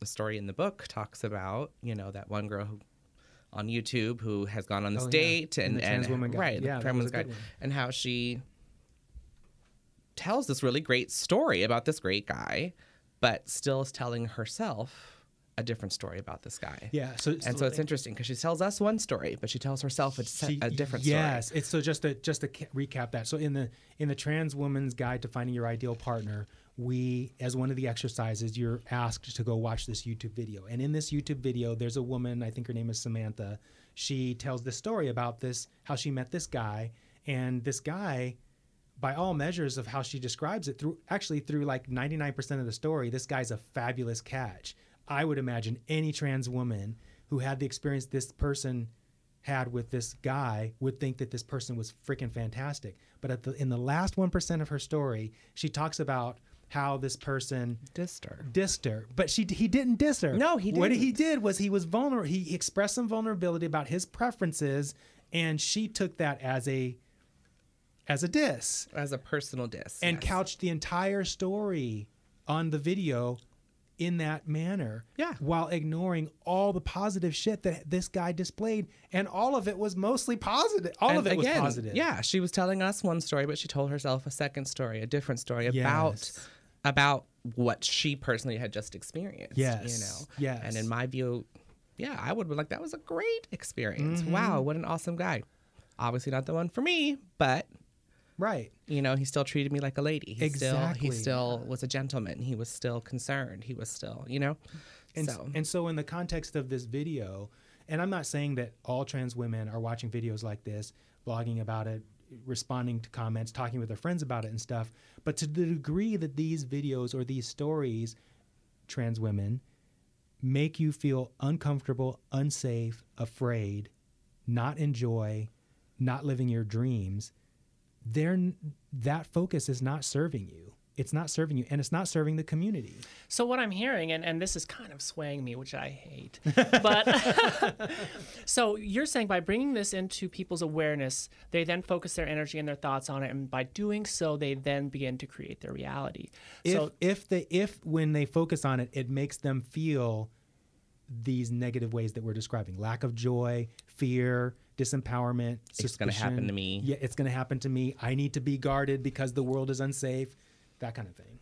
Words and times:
the 0.00 0.06
story 0.06 0.38
in 0.38 0.46
the 0.46 0.52
book 0.52 0.86
talks 0.88 1.22
about, 1.22 1.70
you 1.82 1.94
know, 1.94 2.10
that 2.10 2.28
one 2.30 2.48
girl 2.48 2.64
who, 2.64 2.80
on 3.52 3.68
YouTube 3.68 4.20
who 4.20 4.46
has 4.46 4.66
gone 4.66 4.84
on 4.86 4.94
this 4.94 5.02
Oh, 5.04 5.06
yeah. 5.06 5.10
date 5.10 5.58
And 5.58 5.66
and, 5.66 5.76
the 5.76 5.80
trans 5.82 6.06
and 6.06 6.14
woman 6.14 6.30
guy. 6.30 6.38
right, 6.38 6.62
Yeah, 6.62 6.76
the 6.76 6.82
trans 6.82 6.96
was 7.04 7.04
woman's 7.04 7.10
a 7.10 7.12
good 7.12 7.26
guide, 7.26 7.26
one. 7.28 7.36
and 7.60 7.72
how 7.72 7.90
she 7.90 8.40
tells 10.20 10.46
this 10.46 10.62
really 10.62 10.80
great 10.80 11.10
story 11.10 11.62
about 11.62 11.84
this 11.84 11.98
great 12.00 12.26
guy, 12.26 12.72
but 13.20 13.48
still 13.48 13.80
is 13.80 13.90
telling 13.92 14.26
herself 14.26 15.16
a 15.58 15.62
different 15.62 15.92
story 15.92 16.18
about 16.18 16.42
this 16.42 16.58
guy. 16.58 16.88
Yeah. 16.92 17.16
So 17.16 17.32
And 17.46 17.58
so 17.58 17.66
it's 17.66 17.78
interesting 17.78 18.14
because 18.14 18.26
she 18.26 18.34
tells 18.34 18.62
us 18.62 18.80
one 18.80 18.98
story, 18.98 19.36
but 19.40 19.50
she 19.50 19.58
tells 19.58 19.82
herself 19.82 20.18
a, 20.18 20.24
She- 20.24 20.58
a 20.62 20.70
different 20.70 21.04
yes, 21.04 21.46
story. 21.48 21.58
it's 21.58 21.68
so 21.68 21.80
just 21.80 22.02
to 22.02 22.14
just 22.14 22.40
to 22.42 22.48
recap 22.74 23.10
that. 23.12 23.26
So 23.26 23.36
in 23.36 23.52
the 23.52 23.68
in 23.98 24.08
the 24.08 24.14
trans 24.14 24.54
woman's 24.56 24.94
guide 24.94 25.20
to 25.22 25.28
finding 25.28 25.54
your 25.54 25.66
ideal 25.66 25.94
partner, 25.96 26.46
we 26.78 27.34
as 27.40 27.56
one 27.56 27.68
of 27.70 27.76
the 27.76 27.86
exercises, 27.88 28.56
you're 28.56 28.80
asked 28.90 29.36
to 29.36 29.42
go 29.44 29.56
watch 29.56 29.84
this 29.86 30.02
YouTube 30.04 30.34
video. 30.34 30.64
And 30.70 30.80
in 30.80 30.92
this 30.92 31.10
YouTube 31.10 31.40
video, 31.40 31.74
there's 31.74 31.98
a 31.98 32.02
woman, 32.02 32.42
I 32.42 32.50
think 32.50 32.66
her 32.68 32.72
name 32.74 32.88
is 32.88 32.98
Samantha. 32.98 33.58
She 33.94 34.34
tells 34.34 34.62
this 34.62 34.76
story 34.78 35.08
about 35.08 35.40
this 35.40 35.68
how 35.82 35.96
she 35.96 36.10
met 36.10 36.30
this 36.30 36.46
guy, 36.46 36.92
and 37.26 37.62
this 37.64 37.80
guy 37.80 38.36
by 39.00 39.14
all 39.14 39.34
measures 39.34 39.78
of 39.78 39.86
how 39.86 40.02
she 40.02 40.18
describes 40.18 40.68
it 40.68 40.78
through 40.78 40.98
actually 41.08 41.40
through 41.40 41.64
like 41.64 41.88
99% 41.88 42.60
of 42.60 42.66
the 42.66 42.72
story 42.72 43.10
this 43.10 43.26
guy's 43.26 43.50
a 43.50 43.56
fabulous 43.56 44.20
catch 44.20 44.76
i 45.08 45.24
would 45.24 45.38
imagine 45.38 45.78
any 45.88 46.12
trans 46.12 46.48
woman 46.48 46.96
who 47.28 47.38
had 47.38 47.58
the 47.58 47.66
experience 47.66 48.06
this 48.06 48.30
person 48.32 48.88
had 49.42 49.72
with 49.72 49.90
this 49.90 50.14
guy 50.22 50.72
would 50.80 51.00
think 51.00 51.16
that 51.16 51.30
this 51.30 51.42
person 51.42 51.76
was 51.76 51.94
freaking 52.06 52.30
fantastic 52.30 52.96
but 53.20 53.30
at 53.30 53.42
the 53.42 53.52
in 53.54 53.68
the 53.68 53.76
last 53.78 54.16
1% 54.16 54.60
of 54.60 54.68
her 54.68 54.78
story 54.78 55.32
she 55.54 55.68
talks 55.68 55.98
about 56.00 56.38
how 56.68 56.96
this 56.96 57.16
person 57.16 57.78
Dissed 57.94 58.24
her. 58.26 58.46
dissed 58.52 58.84
her, 58.88 59.08
but 59.16 59.28
she 59.28 59.44
he 59.50 59.66
didn't 59.66 59.96
diss 59.96 60.20
her. 60.20 60.34
No, 60.34 60.56
he 60.56 60.70
didn't. 60.70 60.78
What 60.80 60.92
he 60.92 61.10
did 61.10 61.42
was 61.42 61.58
he 61.58 61.68
was 61.68 61.84
vulnerable. 61.84 62.28
He 62.28 62.54
expressed 62.54 62.94
some 62.94 63.08
vulnerability 63.08 63.66
about 63.66 63.88
his 63.88 64.06
preferences, 64.06 64.94
and 65.32 65.60
she 65.60 65.88
took 65.88 66.18
that 66.18 66.40
as 66.40 66.68
a 66.68 66.96
as 68.10 68.22
a 68.24 68.28
diss 68.28 68.88
As 68.94 69.12
a 69.12 69.18
personal 69.18 69.66
diss. 69.66 69.98
and 70.02 70.16
yes. 70.20 70.24
couched 70.28 70.60
the 70.60 70.68
entire 70.68 71.24
story 71.24 72.08
on 72.48 72.70
the 72.70 72.78
video 72.78 73.38
in 73.98 74.16
that 74.16 74.48
manner. 74.48 75.04
Yeah. 75.18 75.34
While 75.40 75.68
ignoring 75.68 76.30
all 76.46 76.72
the 76.72 76.80
positive 76.80 77.34
shit 77.36 77.62
that 77.64 77.88
this 77.90 78.08
guy 78.08 78.32
displayed, 78.32 78.86
and 79.12 79.28
all 79.28 79.54
of 79.56 79.68
it 79.68 79.78
was 79.78 79.94
mostly 79.94 80.36
positive. 80.36 80.92
All 81.00 81.10
And 81.10 81.18
of 81.18 81.26
it 81.26 81.34
again, 81.38 81.62
was 81.62 81.74
positive. 81.74 81.94
Yeah, 81.94 82.22
she 82.22 82.40
was 82.40 82.50
telling 82.50 82.80
us 82.82 83.02
one 83.04 83.20
story, 83.20 83.44
but 83.46 83.58
she 83.58 83.68
told 83.68 83.90
herself 83.90 84.26
a 84.26 84.30
second 84.30 84.64
story, 84.64 85.02
a 85.02 85.06
different 85.06 85.38
story 85.38 85.66
about 85.66 86.12
Yes. 86.12 86.48
about 86.84 87.26
what 87.54 87.84
she 87.84 88.16
personally 88.16 88.56
had 88.56 88.72
just 88.72 88.94
experienced. 88.94 89.58
Yes, 89.58 89.84
You 89.92 90.04
know. 90.04 90.26
yes. 90.38 90.60
And 90.64 90.76
in 90.76 90.88
my 90.88 91.06
view, 91.06 91.44
yeah, 91.98 92.16
I 92.18 92.32
would 92.32 92.48
be 92.48 92.54
like, 92.54 92.70
that 92.70 92.80
was 92.80 92.94
a 92.94 92.98
great 92.98 93.48
experience. 93.52 94.22
Mm-hmm. 94.22 94.32
Wow, 94.32 94.62
what 94.62 94.76
an 94.76 94.86
awesome 94.86 95.16
guy. 95.16 95.42
Obviously 95.98 96.32
not 96.32 96.46
the 96.46 96.54
one 96.54 96.70
for 96.70 96.80
me, 96.80 97.18
but 97.36 97.66
Right. 98.40 98.72
you 98.86 99.02
know, 99.02 99.14
he 99.16 99.24
still 99.24 99.44
treated 99.44 99.70
me 99.72 99.80
like 99.80 99.98
a 99.98 100.02
lady. 100.02 100.34
He 100.34 100.48
still 100.48 100.74
Exactly. 100.76 101.08
he 101.08 101.12
still 101.12 101.62
was 101.66 101.82
a 101.82 101.86
gentleman. 101.86 102.40
He 102.40 102.56
was 102.56 102.68
still 102.68 103.00
concerned. 103.00 103.64
He 103.64 103.74
was 103.74 103.88
still, 103.88 104.24
you 104.28 104.40
know. 104.40 104.56
And 105.14 105.28
so 105.28 105.50
and 105.54 105.66
so 105.66 105.88
in 105.88 105.96
the 105.96 106.04
context 106.04 106.56
of 106.56 106.68
this 106.68 106.84
video, 106.84 107.50
and 107.88 108.00
I'm 108.00 108.10
not 108.10 108.26
saying 108.26 108.54
that 108.56 108.72
all 108.84 109.04
trans 109.04 109.36
women 109.36 109.68
are 109.68 109.78
watching 109.80 110.10
videos 110.10 110.42
like 110.42 110.64
this, 110.64 110.92
blogging 111.26 111.60
about 111.60 111.86
it, 111.86 112.02
responding 112.46 113.00
to 113.00 113.10
comments, 113.10 113.52
talking 113.52 113.78
with 113.80 113.88
their 113.88 113.96
friends 113.96 114.22
about 114.22 114.44
it 114.44 114.48
and 114.48 114.60
stuff, 114.60 114.90
but 115.24 115.36
to 115.38 115.46
the 115.46 115.66
degree 115.66 116.16
that 116.16 116.36
these 116.36 116.64
videos 116.64 117.14
or 117.14 117.24
these 117.24 117.46
stories 117.46 118.16
trans 118.86 119.20
women 119.20 119.60
make 120.42 120.80
you 120.80 120.92
feel 120.92 121.30
uncomfortable, 121.40 122.20
unsafe, 122.32 123.02
afraid, 123.18 123.88
not 124.46 124.78
enjoy, 124.78 125.48
not 125.98 126.24
living 126.24 126.48
your 126.48 126.64
dreams, 126.64 127.32
they're 128.04 128.38
that 128.92 129.26
focus 129.26 129.68
is 129.68 129.82
not 129.82 130.04
serving 130.04 130.48
you. 130.48 130.74
It's 130.96 131.14
not 131.14 131.30
serving 131.30 131.56
you 131.56 131.64
and 131.70 131.80
it's 131.80 131.92
not 131.92 132.08
serving 132.08 132.36
the 132.36 132.42
community. 132.42 132.98
So 133.26 133.46
what 133.46 133.58
I'm 133.58 133.70
hearing, 133.70 134.12
and, 134.12 134.22
and 134.22 134.42
this 134.42 134.54
is 134.54 134.66
kind 134.66 134.92
of 134.92 135.00
swaying 135.00 135.42
me, 135.42 135.56
which 135.56 135.72
I 135.72 135.88
hate, 135.88 136.40
but 136.82 137.90
so 138.44 138.76
you're 138.76 139.06
saying 139.06 139.26
by 139.26 139.40
bringing 139.40 139.72
this 139.72 139.94
into 139.94 140.28
people's 140.28 140.60
awareness, 140.60 141.30
they 141.52 141.64
then 141.64 141.80
focus 141.80 142.14
their 142.14 142.28
energy 142.28 142.58
and 142.58 142.68
their 142.68 142.74
thoughts 142.74 143.08
on 143.08 143.22
it, 143.22 143.30
and 143.30 143.50
by 143.50 143.62
doing 143.62 144.04
so, 144.04 144.36
they 144.36 144.52
then 144.52 144.88
begin 144.90 145.16
to 145.18 145.26
create 145.26 145.60
their 145.60 145.72
reality. 145.72 146.28
if 146.64 146.72
so 146.72 146.92
if 147.00 147.28
they 147.28 147.46
if 147.48 147.78
when 147.84 148.12
they 148.12 148.26
focus 148.26 148.64
on 148.66 148.80
it 148.80 148.90
it 148.92 149.08
makes 149.08 149.38
them 149.38 149.62
feel 149.62 150.28
these 151.22 151.50
negative 151.50 151.92
ways 151.92 152.12
that 152.12 152.22
we're 152.22 152.32
describing 152.34 152.78
lack 152.78 153.02
of 153.02 153.14
joy 153.14 153.66
fear 153.86 154.54
disempowerment 154.78 155.58
Suspicion. 155.72 155.84
It's 155.84 155.96
gonna 155.96 156.12
happen 156.12 156.46
to 156.46 156.52
me. 156.52 156.80
yeah 156.84 156.96
it's 157.00 157.14
going 157.16 157.26
to 157.28 157.34
happen 157.36 157.58
to 157.60 157.68
me 157.68 157.94
i 158.00 158.14
need 158.14 158.34
to 158.34 158.40
be 158.40 158.56
guarded 158.56 159.02
because 159.02 159.32
the 159.32 159.42
world 159.42 159.70
is 159.70 159.80
unsafe 159.80 160.28
that 160.78 160.94
kind 160.94 161.08
of 161.08 161.14
thing 161.16 161.38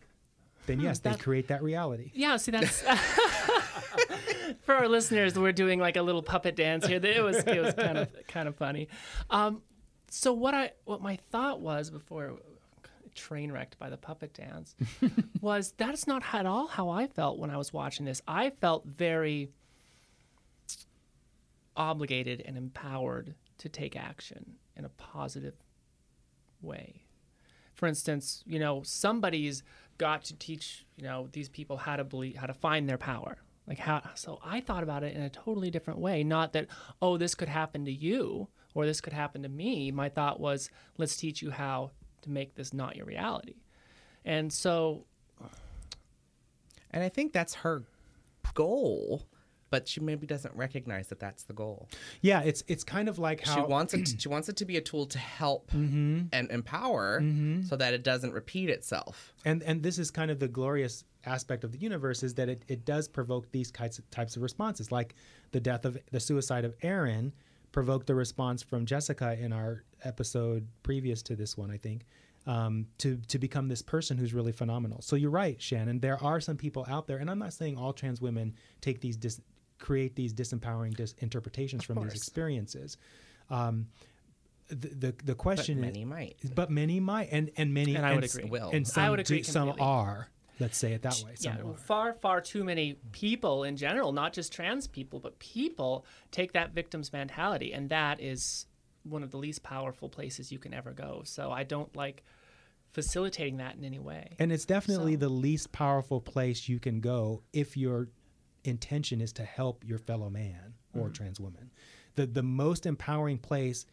then 0.65 0.79
yes 0.79 0.99
they 0.99 1.11
that- 1.11 1.19
create 1.19 1.47
that 1.49 1.61
reality 1.63 2.11
yeah, 2.13 2.35
see 2.37 2.51
that's 2.51 2.81
for 4.61 4.75
our 4.75 4.87
listeners, 4.87 5.37
we're 5.37 5.51
doing 5.51 5.79
like 5.79 5.95
a 5.95 6.01
little 6.01 6.21
puppet 6.21 6.55
dance 6.55 6.85
here. 6.85 6.99
It 7.03 7.23
was 7.23 7.37
it 7.37 7.61
was 7.61 7.73
kind 7.73 7.97
of 7.97 8.09
kind 8.27 8.47
of 8.47 8.55
funny. 8.55 8.87
Um, 9.29 9.61
so 10.09 10.33
what 10.33 10.53
I 10.53 10.71
what 10.85 11.01
my 11.01 11.17
thought 11.31 11.61
was 11.61 11.89
before 11.89 12.37
train 13.15 13.51
wrecked 13.51 13.77
by 13.79 13.89
the 13.89 13.97
puppet 13.97 14.33
dance 14.33 14.75
was 15.41 15.73
that's 15.77 16.07
not 16.07 16.23
at 16.33 16.45
all 16.45 16.67
how 16.67 16.89
I 16.89 17.07
felt 17.07 17.37
when 17.39 17.49
I 17.49 17.57
was 17.57 17.73
watching 17.73 18.05
this. 18.05 18.21
I 18.27 18.51
felt 18.51 18.85
very 18.85 19.49
obligated 21.79 22.43
and 22.45 22.57
empowered 22.57 23.33
to 23.57 23.69
take 23.69 23.95
action 23.95 24.57
in 24.75 24.85
a 24.85 24.89
positive 24.89 25.55
way. 26.61 27.05
For 27.73 27.87
instance, 27.87 28.43
you 28.45 28.59
know, 28.59 28.83
somebody's 28.83 29.63
got 29.97 30.25
to 30.25 30.35
teach, 30.35 30.85
you 30.97 31.03
know, 31.03 31.29
these 31.31 31.49
people 31.49 31.77
how 31.77 31.95
to 31.95 32.03
believe, 32.03 32.35
how 32.35 32.47
to 32.47 32.53
find 32.53 32.87
their 32.87 32.97
power. 32.97 33.37
Like 33.65 33.79
how 33.79 34.01
so 34.15 34.39
I 34.43 34.61
thought 34.61 34.83
about 34.83 35.03
it 35.03 35.15
in 35.15 35.21
a 35.21 35.29
totally 35.29 35.71
different 35.71 35.99
way, 35.99 36.23
not 36.23 36.53
that 36.53 36.67
oh 37.01 37.17
this 37.17 37.35
could 37.35 37.49
happen 37.49 37.85
to 37.85 37.91
you 37.91 38.47
or 38.73 38.85
this 38.85 38.99
could 38.99 39.13
happen 39.13 39.43
to 39.43 39.49
me. 39.49 39.91
My 39.91 40.09
thought 40.09 40.39
was 40.39 40.69
let's 40.97 41.15
teach 41.15 41.41
you 41.41 41.51
how 41.51 41.91
to 42.23 42.29
make 42.31 42.55
this 42.55 42.73
not 42.73 42.95
your 42.95 43.05
reality. 43.05 43.61
And 44.25 44.51
so 44.51 45.05
And 46.91 47.03
I 47.03 47.09
think 47.09 47.31
that's 47.31 47.53
her 47.55 47.83
goal, 48.55 49.27
but 49.69 49.87
she 49.87 49.99
maybe 49.99 50.25
doesn't 50.27 50.55
recognize 50.55 51.07
that 51.07 51.19
that's 51.19 51.43
the 51.43 51.53
goal. 51.53 51.87
Yeah, 52.21 52.41
it's 52.41 52.63
it's 52.67 52.83
kind 52.83 53.07
of 53.09 53.19
like 53.19 53.45
how 53.45 53.55
she 53.55 53.61
wants 53.61 53.93
it. 53.93 54.05
To, 54.07 54.19
she 54.23 54.27
wants 54.29 54.49
it 54.49 54.55
to 54.57 54.65
be 54.65 54.77
a 54.77 54.81
tool 54.81 55.05
to 55.07 55.19
help 55.19 55.69
Mm-hmm. 55.71 56.27
and 56.33 56.49
empower, 56.51 57.21
so 57.67 57.75
that 57.75 57.93
it 57.93 58.03
doesn't 58.03 58.31
repeat 58.33 58.69
itself. 58.69 59.33
and 59.45 59.61
and 59.63 59.83
this 59.83 59.97
is 59.99 60.09
kind 60.11 60.31
of 60.31 60.39
the 60.39 60.47
glorious 60.47 61.03
aspect 61.25 61.63
of 61.63 61.71
the 61.73 61.77
universe 61.77 62.23
is 62.23 62.33
that 62.35 62.47
it, 62.49 62.63
it 62.69 62.85
does 62.85 63.07
provoke 63.07 63.51
these 63.51 63.69
types 63.71 63.99
of, 63.99 64.09
types 64.09 64.37
of 64.37 64.41
responses 64.41 64.89
like 64.89 65.15
the 65.51 65.59
death 65.59 65.83
of 65.83 65.97
the 66.11 66.19
suicide 66.19 66.63
of 66.63 66.73
aaron 66.81 67.33
provoked 67.73 68.07
the 68.07 68.15
response 68.15 68.63
from 68.63 68.85
jessica 68.85 69.37
in 69.37 69.51
our 69.51 69.83
episode 70.05 70.65
previous 70.81 71.21
to 71.21 71.35
this 71.35 71.57
one 71.57 71.69
i 71.69 71.75
think 71.77 72.05
um, 72.47 72.87
to 72.99 73.17
to 73.27 73.37
become 73.37 73.67
this 73.67 73.81
person 73.81 74.17
who's 74.17 74.33
really 74.33 74.53
phenomenal 74.53 75.01
so 75.01 75.17
you're 75.17 75.29
right 75.29 75.61
shannon 75.61 75.99
there 75.99 76.21
are 76.23 76.39
some 76.39 76.55
people 76.55 76.85
out 76.89 77.05
there 77.05 77.17
and 77.17 77.29
i'm 77.29 77.37
not 77.39 77.51
saying 77.51 77.77
all 77.77 77.91
trans 77.91 78.21
women 78.21 78.55
take 78.79 79.01
these 79.01 79.17
dis- 79.17 79.41
create 79.79 80.15
these 80.15 80.33
disempowering 80.33 80.95
dis- 80.95 81.15
interpretations 81.19 81.83
from 81.83 82.03
these 82.03 82.13
experiences 82.13 82.97
um, 83.49 83.87
the, 84.67 84.75
the 84.89 85.15
the 85.23 85.35
question 85.35 85.81
many 85.81 86.01
is, 86.01 86.05
might. 86.05 86.35
but 86.53 86.69
many 86.69 86.99
might 86.99 87.29
and 87.31 87.49
and 87.57 87.73
many 87.73 87.95
And 87.95 88.05
I 88.05 88.13
would 88.13 88.23
s- 88.23 88.35
agree. 88.35 88.49
Will. 88.49 88.69
and 88.71 88.87
some 88.87 89.09
would 89.09 89.19
agree 89.19 89.37
do, 89.39 89.43
some 89.43 89.73
are 89.79 90.29
let's 90.59 90.77
say 90.77 90.93
it 90.93 91.01
that 91.03 91.23
way 91.25 91.31
some 91.35 91.55
yeah, 91.57 91.63
are. 91.71 91.73
far, 91.73 92.13
far 92.13 92.41
too 92.41 92.63
many 92.63 92.99
people 93.13 93.63
in 93.63 93.77
general, 93.77 94.11
not 94.11 94.33
just 94.33 94.51
trans 94.53 94.85
people, 94.87 95.19
but 95.19 95.39
people 95.39 96.05
take 96.31 96.51
that 96.53 96.73
victim's 96.73 97.11
mentality, 97.13 97.71
and 97.73 97.89
that 97.89 98.19
is 98.21 98.65
one 99.03 99.23
of 99.23 99.31
the 99.31 99.37
least 99.37 99.63
powerful 99.63 100.09
places 100.09 100.51
you 100.51 100.59
can 100.59 100.73
ever 100.73 100.91
go. 100.91 101.21
So 101.23 101.49
I 101.51 101.63
don't 101.63 101.95
like 101.95 102.23
facilitating 102.91 103.57
that 103.57 103.75
in 103.75 103.83
any 103.85 103.99
way. 103.99 104.35
and 104.39 104.51
it's 104.51 104.65
definitely 104.65 105.13
So- 105.13 105.19
the 105.19 105.29
least 105.29 105.71
powerful 105.71 106.19
place 106.21 106.67
you 106.67 106.79
can 106.79 106.99
go 106.99 107.41
if 107.53 107.77
your 107.77 108.09
intention 108.63 109.21
is 109.21 109.31
to 109.33 109.43
help 109.43 109.83
your 109.85 109.97
fellow 109.99 110.29
man 110.29 110.73
or 110.93 111.05
Mm-hmm. 111.05 111.11
trans 111.13 111.39
woman 111.39 111.71
the 112.15 112.25
the 112.25 112.43
most 112.43 112.85
empowering 112.85 113.37
place 113.37 113.85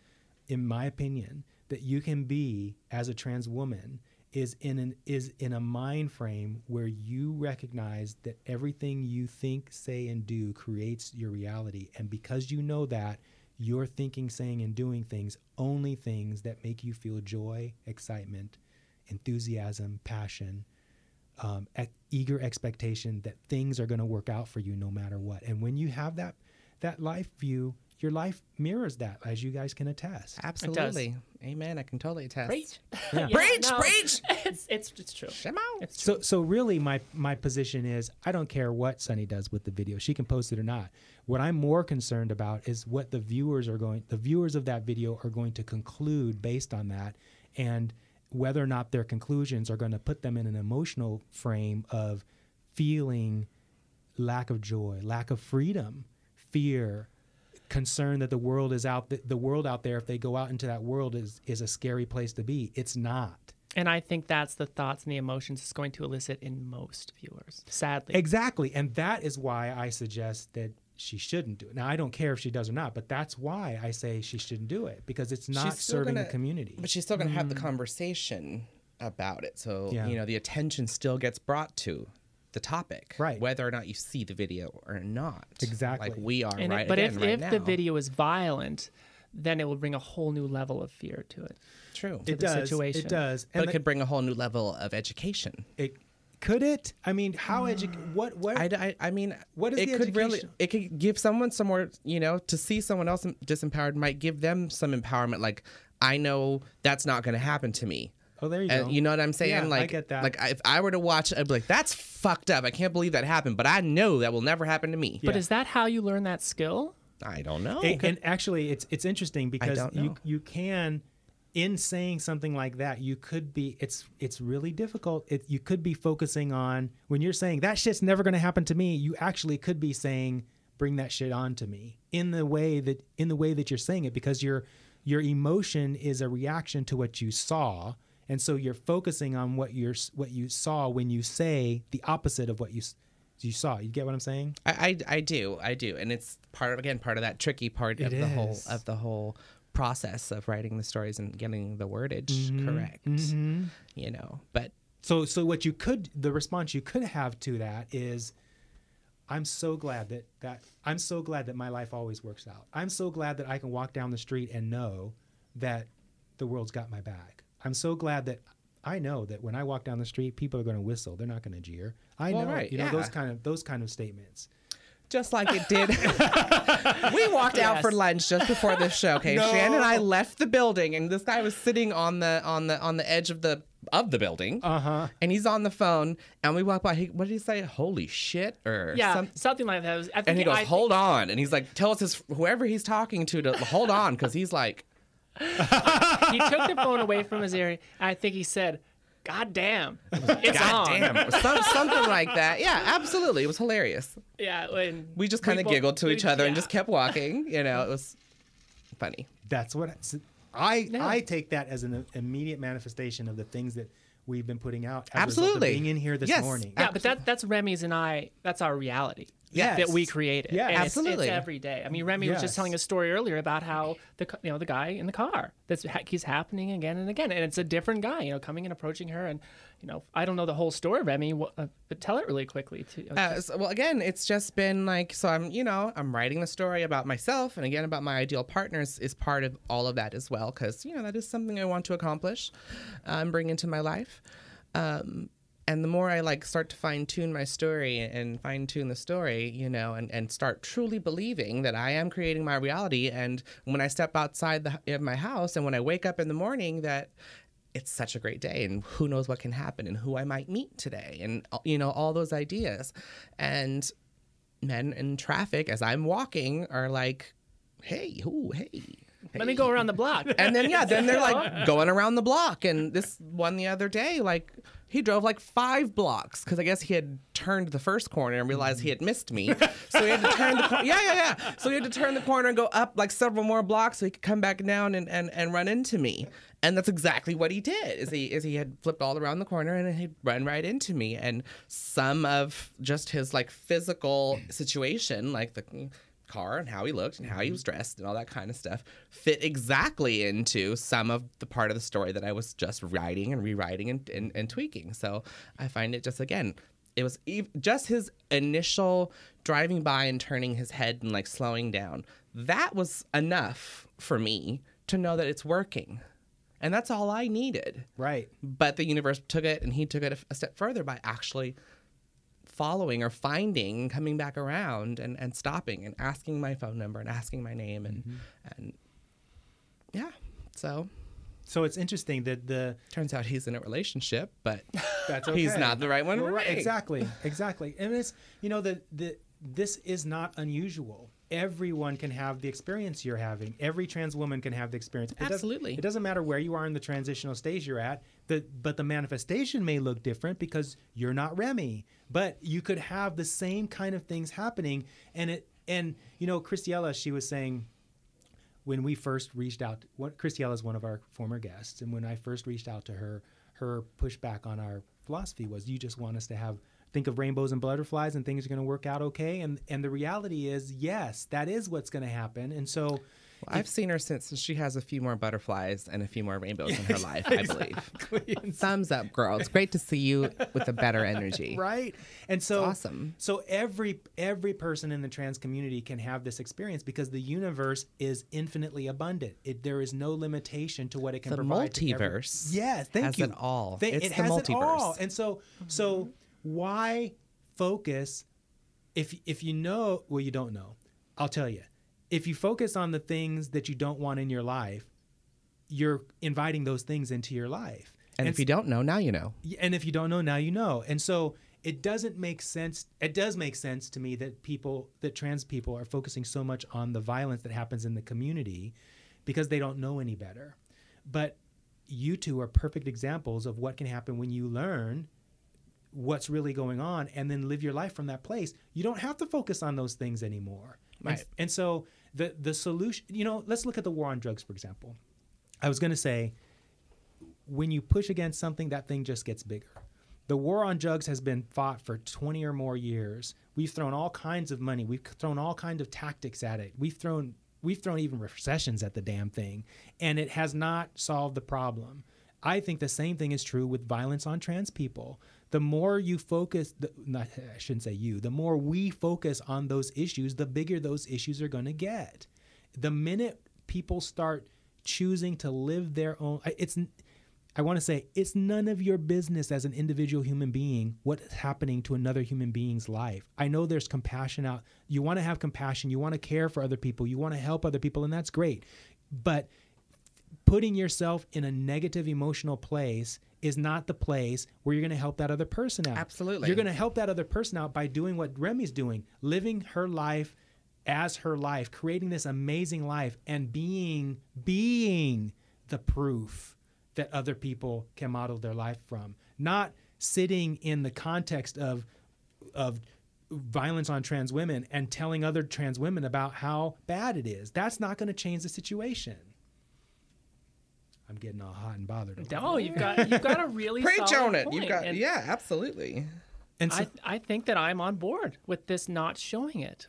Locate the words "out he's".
333.15-333.47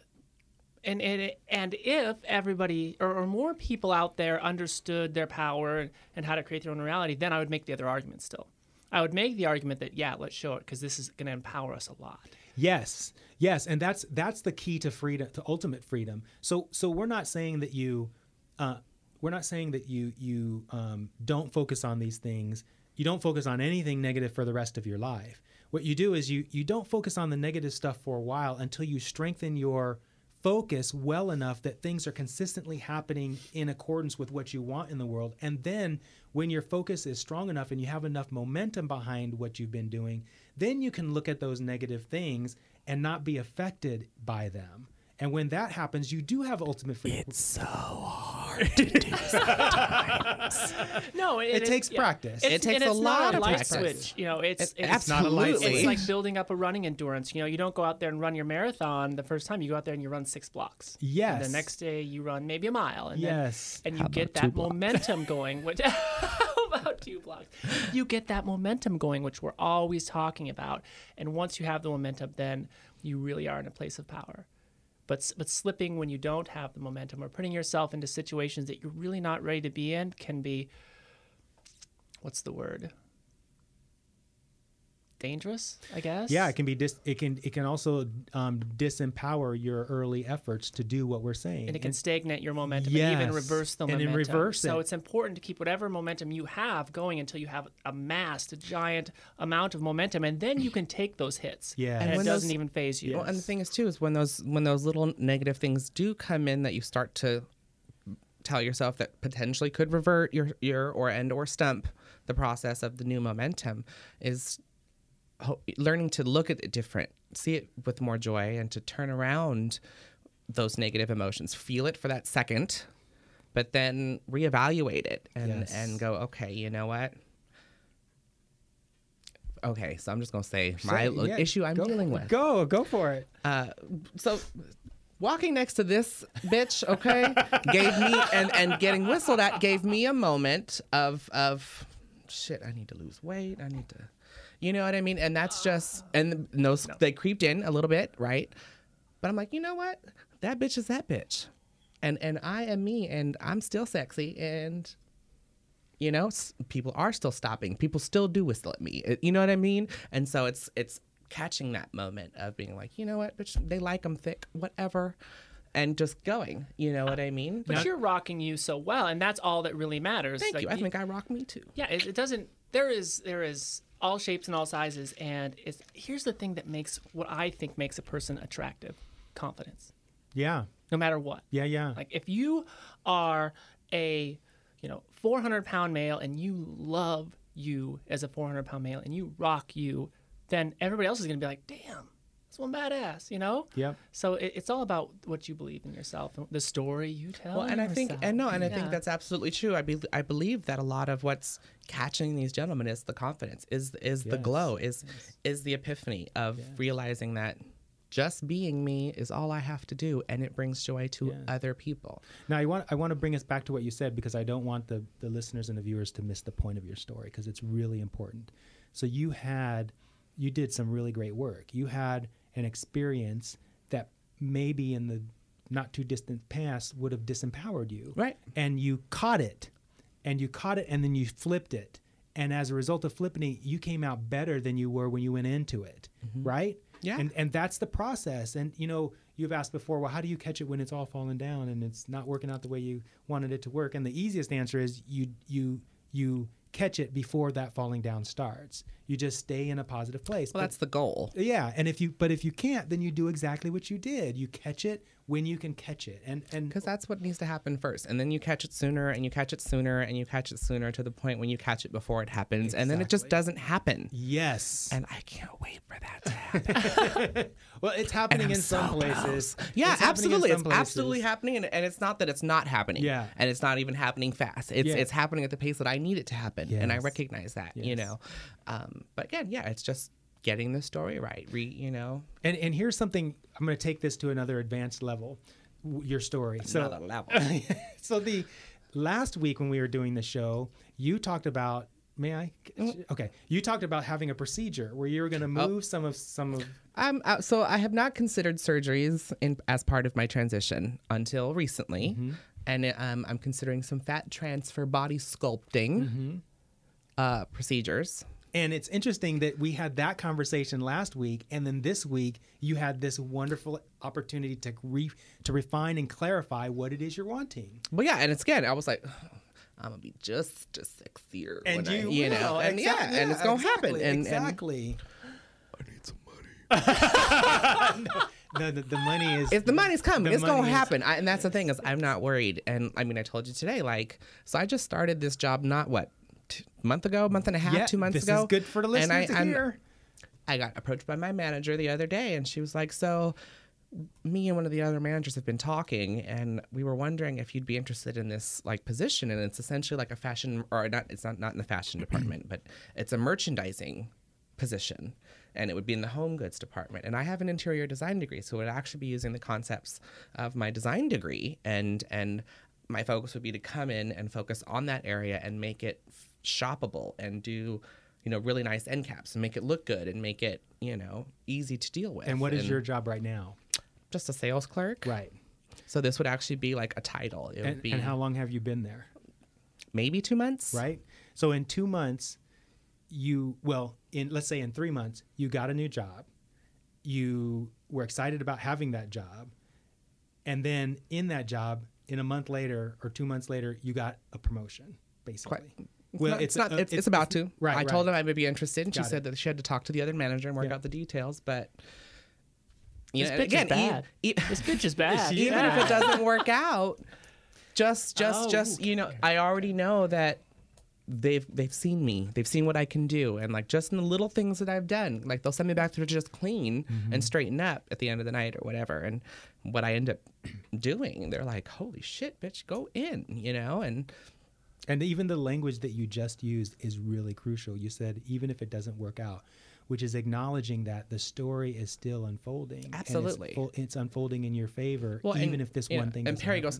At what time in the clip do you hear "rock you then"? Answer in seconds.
189.38-190.75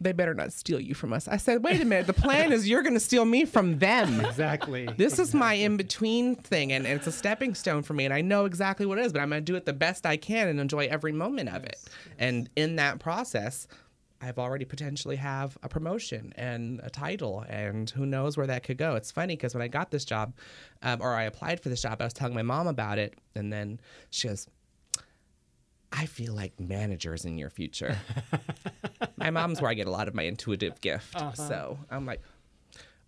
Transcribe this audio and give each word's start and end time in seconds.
"They 0.00 0.12
better 0.12 0.34
not 0.34 0.52
steal 0.52 0.78
you 0.78 0.92
from 0.94 1.14
us." 1.14 1.28
I 1.28 1.38
said, 1.38 1.62
"Wait 1.64 1.80
a 1.80 1.84
minute. 1.86 2.06
The 2.06 2.12
plan 2.12 2.52
is 2.52 2.68
you're 2.68 2.82
going 2.82 2.94
to 2.94 3.00
steal 3.00 3.24
me 3.24 3.46
from 3.46 3.78
them." 3.78 4.20
exactly. 4.24 4.86
This 4.98 5.18
is 5.18 5.32
my 5.34 5.54
in 5.54 5.76
between 5.78 6.36
thing, 6.36 6.72
and 6.72 6.86
it's 6.86 7.06
a 7.06 7.12
stepping 7.12 7.54
stone 7.54 7.82
for 7.82 7.94
me, 7.94 8.04
and 8.04 8.12
I 8.12 8.20
know 8.20 8.44
exactly 8.44 8.84
what 8.84 8.98
it 8.98 9.06
is, 9.06 9.12
but 9.14 9.20
I'm 9.22 9.30
going 9.30 9.40
to 9.42 9.44
do 9.52 9.56
it 9.56 9.64
the 9.64 9.72
best 9.72 10.04
I 10.04 10.18
can 10.18 10.48
and 10.48 10.60
enjoy 10.60 10.86
every 10.86 11.12
moment 11.12 11.48
of 11.48 11.64
it. 11.64 11.78
And 12.18 12.50
in 12.56 12.76
that 12.76 12.98
process, 12.98 13.66
I've 14.20 14.38
already 14.38 14.64
potentially 14.64 15.16
have 15.16 15.58
a 15.62 15.68
promotion 15.68 16.32
and 16.36 16.80
a 16.82 16.90
title, 16.90 17.44
and 17.48 17.88
who 17.90 18.06
knows 18.06 18.36
where 18.36 18.46
that 18.46 18.62
could 18.62 18.78
go. 18.78 18.94
It's 18.96 19.10
funny 19.10 19.36
because 19.36 19.54
when 19.54 19.62
I 19.62 19.68
got 19.68 19.90
this 19.90 20.04
job, 20.04 20.34
um, 20.82 21.00
or 21.02 21.14
I 21.14 21.24
applied 21.24 21.60
for 21.60 21.68
this 21.68 21.82
job, 21.82 22.00
I 22.00 22.04
was 22.04 22.12
telling 22.12 22.34
my 22.34 22.42
mom 22.42 22.66
about 22.66 22.98
it, 22.98 23.14
and 23.34 23.52
then 23.52 23.80
she 24.10 24.28
goes, 24.28 24.48
I 25.92 26.06
feel 26.06 26.34
like 26.34 26.58
managers 26.58 27.24
in 27.24 27.38
your 27.38 27.50
future. 27.50 27.96
my 29.16 29.30
mom's 29.30 29.60
where 29.60 29.70
I 29.70 29.74
get 29.74 29.86
a 29.86 29.90
lot 29.90 30.08
of 30.08 30.14
my 30.14 30.24
intuitive 30.24 30.80
gift. 30.80 31.14
So 31.36 31.78
I'm 31.90 32.04
like, 32.06 32.20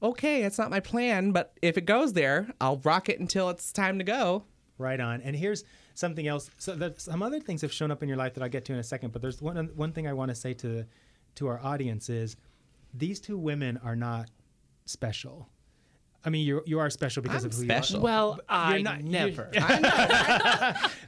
okay, 0.03 0.45
it's 0.45 0.59
not 0.59 0.71
my 0.71 0.81
plan, 0.81 1.33
but 1.33 1.53
if 1.61 1.77
it 1.77 1.87
goes 1.87 2.13
there, 2.13 2.49
I'll 2.61 2.79
rock 2.79 3.09
it 3.09 3.19
until 3.21 3.51
it's 3.51 3.73
time 3.73 3.99
to 3.99 4.05
go. 4.05 4.45
Right 4.79 5.01
on. 5.01 5.21
And 5.23 5.35
here's 5.35 5.65
something 5.99 6.27
else. 6.29 6.51
So 6.59 6.75
there's 6.77 7.03
some 7.03 7.23
other 7.23 7.41
things 7.41 7.61
have 7.63 7.73
shown 7.73 7.91
up 7.91 8.03
in 8.03 8.09
your 8.09 8.19
life 8.19 8.35
that 8.35 8.43
I'll 8.43 8.49
get 8.49 8.65
to 8.67 8.73
in 8.73 8.79
a 8.79 8.83
second. 8.85 9.13
But 9.13 9.21
there's 9.23 9.43
one 9.43 9.57
one 9.75 9.93
thing 9.93 10.07
I 10.07 10.13
want 10.13 10.31
to 10.31 10.35
say 10.35 10.55
to 10.55 10.85
to 11.37 11.47
our 11.49 11.61
audience 11.63 12.09
is 12.09 12.37
these 12.95 13.21
two 13.21 13.37
women 13.37 13.79
are 13.83 13.97
not 13.97 14.31
special. 14.87 15.49
I 16.25 16.31
mean, 16.31 16.47
you 16.47 16.63
you 16.67 16.79
are 16.79 16.91
special 16.91 17.23
because 17.23 17.45
I'm 17.45 17.51
of 17.51 17.57
who 17.57 17.65
special. 17.65 18.01
you 18.01 18.01
are. 18.01 18.05
Well, 18.05 18.41
I 18.49 18.75
You're 18.75 18.83
not- 18.91 19.03
you- 19.03 19.11
never. 19.11 19.51